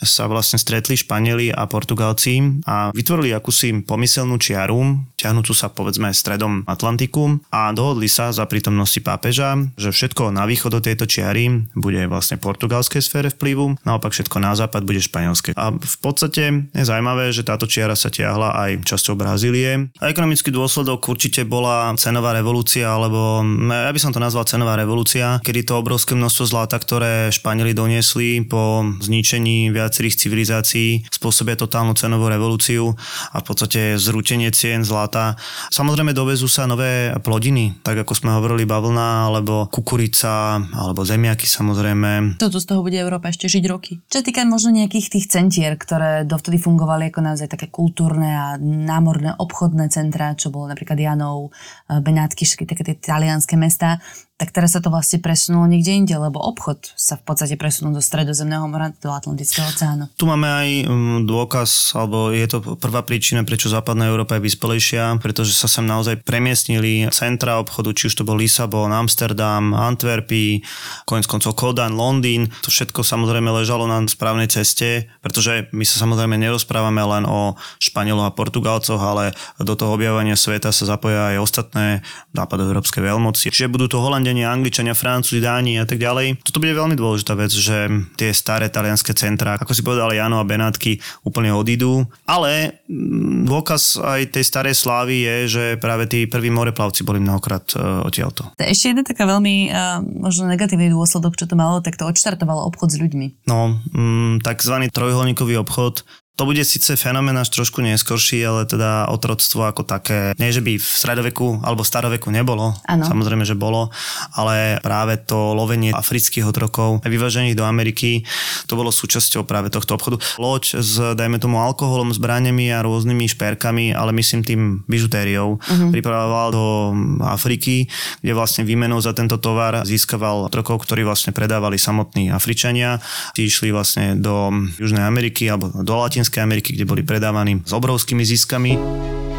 sa 0.00 0.24
vlastne 0.24 0.56
stretli 0.56 0.96
Španieli 0.96 1.52
a 1.52 1.68
Portugálci 1.68 2.64
a 2.64 2.88
vytvorili 2.96 3.36
akúsi 3.36 3.84
pomyselnú 3.84 4.40
čiaru, 4.40 4.96
ťahnúcu 5.20 5.52
sa 5.52 5.68
povedzme 5.68 6.16
stredom 6.16 6.64
Atlantiku 6.64 7.44
a 7.52 7.68
dohodli 7.76 8.08
sa 8.08 8.32
za 8.32 8.48
prítomnosti 8.48 9.04
pápeža, 9.04 9.52
že 9.76 9.92
všetko 9.92 10.32
na 10.32 10.48
východ 10.48 10.72
do 10.72 10.80
tejto 10.80 11.04
čiary 11.04 11.68
bude 11.76 12.08
vlastne 12.08 12.40
portugalskej 12.40 13.04
sfére 13.04 13.28
vplyvu, 13.28 13.84
naopak 13.84 14.16
všetko 14.16 14.40
na 14.40 14.56
západ 14.56 14.80
bude 14.88 15.04
španielské. 15.04 15.52
A 15.60 15.76
v 15.76 15.96
podstate 16.00 16.72
je 16.72 16.84
zaujímavé, 16.88 17.36
že 17.36 17.44
táto 17.44 17.68
čiara 17.68 17.92
sa 17.92 18.08
tiahla 18.08 18.56
aj 18.56 18.88
časťou 18.88 19.12
Brazílie. 19.12 19.92
A 20.00 20.08
ekonomický 20.38 20.54
dôsledok 20.54 21.10
určite 21.10 21.42
bola 21.42 21.90
cenová 21.98 22.30
revolúcia, 22.30 22.86
alebo 22.86 23.42
ja 23.74 23.90
by 23.90 23.98
som 23.98 24.14
to 24.14 24.22
nazval 24.22 24.46
cenová 24.46 24.78
revolúcia, 24.78 25.42
kedy 25.42 25.66
to 25.66 25.74
obrovské 25.74 26.14
množstvo 26.14 26.44
zlata, 26.46 26.78
ktoré 26.78 27.34
Španieli 27.34 27.74
doniesli 27.74 28.46
po 28.46 28.86
zničení 29.02 29.74
viacerých 29.74 30.14
civilizácií, 30.14 31.10
spôsobia 31.10 31.58
totálnu 31.58 31.98
cenovú 31.98 32.30
revolúciu 32.30 32.94
a 33.34 33.42
v 33.42 33.44
podstate 33.50 33.98
zrútenie 33.98 34.54
cien 34.54 34.86
zlata. 34.86 35.34
Samozrejme 35.74 36.14
dovezú 36.14 36.46
sa 36.46 36.70
nové 36.70 37.10
plodiny, 37.18 37.74
tak 37.82 37.98
ako 38.06 38.14
sme 38.14 38.30
hovorili 38.38 38.62
bavlna, 38.62 39.34
alebo 39.34 39.66
kukurica, 39.66 40.62
alebo 40.70 41.02
zemiaky 41.02 41.50
samozrejme. 41.50 42.38
Toto 42.38 42.62
z 42.62 42.66
toho 42.70 42.86
bude 42.86 42.94
Európa 42.94 43.34
ešte 43.34 43.50
žiť 43.50 43.64
roky. 43.66 43.98
Čo 44.06 44.22
týka 44.22 44.46
možno 44.46 44.70
nejakých 44.70 45.18
tých 45.18 45.26
centier, 45.26 45.74
ktoré 45.74 46.22
dovtedy 46.22 46.62
fungovali 46.62 47.10
ako 47.10 47.26
naozaj 47.26 47.50
také 47.50 47.66
kultúrne 47.66 48.30
a 48.38 48.46
námorné 48.62 49.34
obchodné 49.34 49.90
centra, 49.90 50.17
čo 50.34 50.50
bolo 50.50 50.70
napríklad 50.70 50.98
Janov, 50.98 51.54
eh, 51.88 52.00
Benátky, 52.02 52.42
všetky 52.42 52.66
také 52.66 52.82
tie 52.82 52.96
talianské 52.98 53.54
mesta. 53.54 54.02
Tak 54.38 54.54
teraz 54.54 54.78
sa 54.78 54.80
to 54.80 54.86
vlastne 54.86 55.18
presunulo 55.18 55.66
niekde 55.66 55.98
inde, 55.98 56.14
lebo 56.14 56.38
obchod 56.38 56.94
sa 56.94 57.18
v 57.18 57.26
podstate 57.26 57.58
presunul 57.58 57.90
do 57.90 57.98
stredozemného 57.98 58.70
mora, 58.70 58.94
do 59.02 59.10
Atlantického 59.10 59.66
oceánu. 59.66 60.06
Tu 60.14 60.24
máme 60.30 60.46
aj 60.46 60.68
um, 60.86 61.26
dôkaz, 61.26 61.98
alebo 61.98 62.30
je 62.30 62.46
to 62.46 62.62
prvá 62.78 63.02
príčina, 63.02 63.42
prečo 63.42 63.66
západná 63.66 64.06
Európa 64.06 64.38
je 64.38 64.46
vyspelejšia, 64.46 65.18
pretože 65.18 65.58
sa 65.58 65.66
sem 65.66 65.82
naozaj 65.82 66.22
premiestnili 66.22 67.10
centra 67.10 67.58
obchodu, 67.58 67.90
či 67.90 68.06
už 68.06 68.22
to 68.22 68.22
bol 68.22 68.38
Lisabon, 68.38 68.94
Amsterdam, 68.94 69.74
Antwerpy, 69.74 70.62
konec 71.02 71.26
koncov 71.26 71.58
Kodan, 71.58 71.98
Londýn. 71.98 72.46
To 72.62 72.70
všetko 72.70 73.02
samozrejme 73.02 73.50
ležalo 73.50 73.90
na 73.90 73.98
správnej 74.06 74.46
ceste, 74.46 75.10
pretože 75.18 75.66
my 75.74 75.82
sa 75.82 76.06
samozrejme 76.06 76.38
nerozprávame 76.38 77.02
len 77.02 77.26
o 77.26 77.58
Španieloch 77.82 78.30
a 78.30 78.36
Portugalcoch, 78.38 79.02
ale 79.02 79.34
do 79.58 79.74
toho 79.74 79.98
objavovania 79.98 80.38
sveta 80.38 80.70
sa 80.70 80.86
zapoja 80.86 81.34
aj 81.34 81.42
ostatné 81.42 81.86
západoeurópske 82.30 83.02
veľmoci. 83.02 83.50
Čiže 83.50 83.66
budú 83.66 83.90
to 83.90 83.98
Holandiania, 84.28 84.52
Angličania, 84.52 84.92
Francúzi, 84.92 85.40
Dáni 85.40 85.80
a 85.80 85.88
tak 85.88 85.96
ďalej. 85.96 86.44
Toto 86.44 86.60
bude 86.60 86.76
veľmi 86.76 86.92
dôležitá 87.00 87.32
vec, 87.32 87.48
že 87.48 87.88
tie 88.20 88.28
staré 88.36 88.68
talianské 88.68 89.16
centrá, 89.16 89.56
ako 89.56 89.72
si 89.72 89.80
povedal 89.80 90.12
Jano 90.12 90.36
a 90.36 90.44
Benátky, 90.44 91.00
úplne 91.24 91.48
odídu. 91.56 92.04
Ale 92.28 92.84
mm, 92.84 93.48
dôkaz 93.48 93.96
aj 93.96 94.36
tej 94.36 94.44
starej 94.44 94.76
slávy 94.76 95.24
je, 95.24 95.36
že 95.48 95.64
práve 95.80 96.04
tí 96.04 96.28
prví 96.28 96.52
moreplavci 96.52 97.08
boli 97.08 97.24
mnohokrát 97.24 97.72
uh, 97.72 98.04
odtiaľto. 98.04 98.52
Ešte 98.60 98.92
jedna 98.92 99.00
taká 99.00 99.24
veľmi 99.24 99.72
uh, 99.72 100.04
možno 100.04 100.44
negatívny 100.44 100.92
dôsledok, 100.92 101.40
čo 101.40 101.48
to 101.48 101.56
malo, 101.56 101.80
tak 101.80 101.96
to 101.96 102.04
odštartovalo 102.04 102.68
obchod 102.68 102.92
s 102.92 103.00
ľuďmi. 103.00 103.48
No, 103.48 103.80
mm, 103.96 104.44
takzvaný 104.44 104.92
trojuholníkový 104.92 105.56
obchod, 105.64 106.04
to 106.38 106.46
bude 106.46 106.62
síce 106.62 106.94
fenomén 106.94 107.34
až 107.34 107.50
trošku 107.50 107.82
neskorší, 107.82 108.46
ale 108.46 108.62
teda 108.62 109.10
otroctvo 109.10 109.66
ako 109.66 109.82
také, 109.82 110.38
nie 110.38 110.54
že 110.54 110.62
by 110.62 110.78
v 110.78 110.86
stredoveku 110.86 111.66
alebo 111.66 111.82
staroveku 111.82 112.30
nebolo, 112.30 112.78
Áno. 112.86 113.02
samozrejme, 113.02 113.42
že 113.42 113.58
bolo, 113.58 113.90
ale 114.38 114.78
práve 114.78 115.18
to 115.18 115.34
lovenie 115.58 115.90
afrických 115.90 116.46
otrokov 116.46 117.02
vyvažených 117.02 117.58
do 117.58 117.66
Ameriky, 117.66 118.22
to 118.70 118.78
bolo 118.78 118.94
súčasťou 118.94 119.42
práve 119.42 119.74
tohto 119.74 119.98
obchodu. 119.98 120.22
Loď 120.38 120.78
s, 120.78 120.94
dajme 121.18 121.42
tomu, 121.42 121.58
alkoholom, 121.58 122.14
zbraniami 122.14 122.70
a 122.70 122.86
rôznymi 122.86 123.26
šperkami, 123.34 123.90
ale 123.90 124.14
myslím 124.14 124.46
tým 124.46 124.60
bižutériou, 124.86 125.58
uh-huh. 125.58 125.90
pripravoval 125.90 126.48
do 126.54 126.64
Afriky, 127.26 127.90
kde 128.22 128.32
vlastne 128.38 128.62
výmenou 128.62 129.02
za 129.02 129.10
tento 129.10 129.42
tovar 129.42 129.82
získaval 129.82 130.46
otrokov, 130.46 130.86
ktorí 130.86 131.02
vlastne 131.02 131.34
predávali 131.34 131.82
samotní 131.82 132.30
Afričania. 132.30 133.02
Tí 133.34 133.50
išli 133.50 133.74
vlastne 133.74 134.14
do 134.14 134.54
Južnej 134.78 135.02
Ameriky 135.02 135.50
alebo 135.50 135.74
do 135.82 135.94
Latinskej 135.98 136.27
Latinskej 136.28 136.44
Ameriky, 136.44 136.76
kde 136.76 136.84
boli 136.84 137.00
predávaní 137.00 137.64
s 137.64 137.72
obrovskými 137.72 138.20
ziskami. 138.20 138.76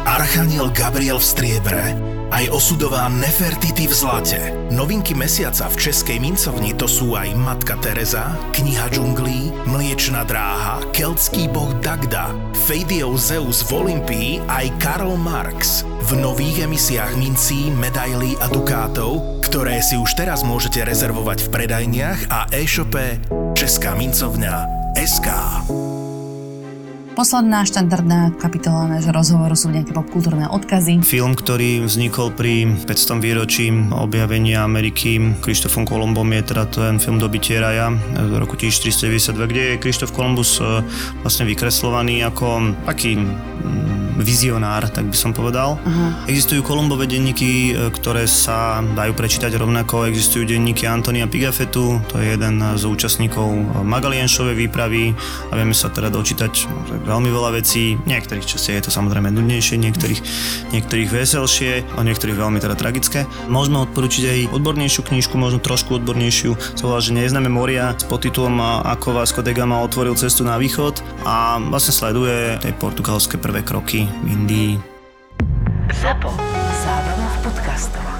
Archaniel 0.02 0.74
Gabriel 0.74 1.22
v 1.22 1.26
striebre, 1.30 1.94
aj 2.34 2.50
osudová 2.50 3.06
Nefertiti 3.06 3.86
v 3.86 3.94
zlate. 3.94 4.40
Novinky 4.74 5.14
mesiaca 5.14 5.70
v 5.70 5.76
Českej 5.78 6.18
mincovni 6.18 6.74
to 6.74 6.90
sú 6.90 7.14
aj 7.14 7.30
Matka 7.38 7.78
Teresa, 7.78 8.34
Kniha 8.50 8.90
džunglí, 8.90 9.70
Mliečna 9.70 10.26
dráha, 10.26 10.82
Keltský 10.90 11.46
boh 11.46 11.70
Dagda, 11.78 12.34
Feidiov 12.66 13.22
Zeus 13.22 13.62
v 13.70 13.86
Olympii 13.86 14.42
aj 14.50 14.66
Karl 14.82 15.14
Marx. 15.14 15.86
V 16.10 16.18
nových 16.18 16.66
emisiách 16.66 17.14
mincí, 17.14 17.70
medailí 17.70 18.34
a 18.42 18.50
dukátov, 18.50 19.44
ktoré 19.46 19.78
si 19.78 19.94
už 19.94 20.18
teraz 20.18 20.42
môžete 20.42 20.82
rezervovať 20.82 21.46
v 21.46 21.52
predajniach 21.54 22.20
a 22.34 22.50
e-shope 22.50 23.22
Česká 23.54 23.94
mincovňa 23.94 24.66
SK. 24.98 25.28
Posledná 27.20 27.68
štandardná 27.68 28.32
kapitola 28.40 28.88
nášho 28.88 29.12
rozhovoru 29.12 29.52
sú 29.52 29.68
nejaké 29.68 29.92
popkultúrne 29.92 30.48
odkazy. 30.48 31.04
Film, 31.04 31.36
ktorý 31.36 31.84
vznikol 31.84 32.32
pri 32.32 32.64
500. 32.88 33.20
výročí 33.20 33.68
objavenia 33.92 34.64
Ameriky 34.64 35.36
Krištofom 35.44 35.84
Kolumbom 35.84 36.24
je 36.32 36.42
teda 36.48 36.64
ten 36.72 36.96
film 36.96 37.20
Dobitie 37.20 37.60
raja 37.60 37.92
z 38.16 38.32
roku 38.40 38.56
1492, 38.56 39.36
kde 39.36 39.62
je 39.68 39.74
Krištof 39.84 40.16
Kolumbus 40.16 40.64
e, 40.64 40.80
vlastne 41.20 41.44
vykreslovaný 41.44 42.24
ako 42.24 42.72
taký 42.88 43.20
vizionár, 44.20 44.90
tak 44.90 45.08
by 45.08 45.16
som 45.16 45.30
povedal. 45.32 45.78
Uh-huh. 45.80 46.10
Existujú 46.28 46.60
Kolumbové 46.66 47.08
denníky, 47.08 47.72
e, 47.72 47.88
ktoré 47.94 48.26
sa 48.28 48.84
dajú 48.84 49.16
prečítať 49.16 49.56
rovnako. 49.56 50.10
Existujú 50.10 50.44
denníky 50.44 50.84
Antonia 50.84 51.30
Pigafetu, 51.30 52.02
to 52.10 52.18
je 52.18 52.34
jeden 52.36 52.60
z 52.60 52.82
účastníkov 52.84 53.46
Magalienšovej 53.86 54.56
výpravy 54.66 55.14
a 55.48 55.52
vieme 55.54 55.72
sa 55.72 55.88
teda 55.88 56.10
dočítať 56.10 56.66
veľmi 57.06 57.30
veľa 57.30 57.56
vecí. 57.56 57.94
Niektorých 58.04 58.44
častiach 58.44 58.76
je 58.82 58.84
to 58.90 58.92
samozrejme 58.92 59.30
nudnejšie, 59.30 59.78
niektorých, 59.78 60.20
niektorých 60.74 61.08
veselšie 61.08 61.86
a 61.94 62.00
niektorých 62.02 62.36
veľmi 62.36 62.58
teda 62.58 62.74
tragické. 62.74 63.24
Môžeme 63.46 63.80
odporučiť 63.86 64.24
aj 64.26 64.40
odbornejšiu 64.52 65.02
knižku, 65.06 65.34
možno 65.38 65.62
trošku 65.62 66.02
odbornejšiu, 66.02 66.58
sa 66.74 66.84
volá, 66.84 66.98
že 66.98 67.14
Neznáme 67.14 67.46
moria 67.46 67.94
s 67.94 68.08
podtitulom 68.10 68.58
Ako 68.82 69.14
Vasco 69.14 69.38
de 69.38 69.54
Gama 69.54 69.86
otvoril 69.86 70.18
cestu 70.18 70.42
na 70.42 70.58
východ 70.58 70.98
a 71.22 71.62
vlastne 71.62 71.94
sleduje 71.94 72.58
tej 72.58 72.74
portugalské 72.74 73.38
prvé 73.38 73.62
kroky 73.62 74.09
v 74.10 74.32
Indii. 74.32 74.80
ZAPO. 75.94 76.30
Zábrná 76.84 77.28
v 77.28 77.38
podcastovách. 77.42 78.19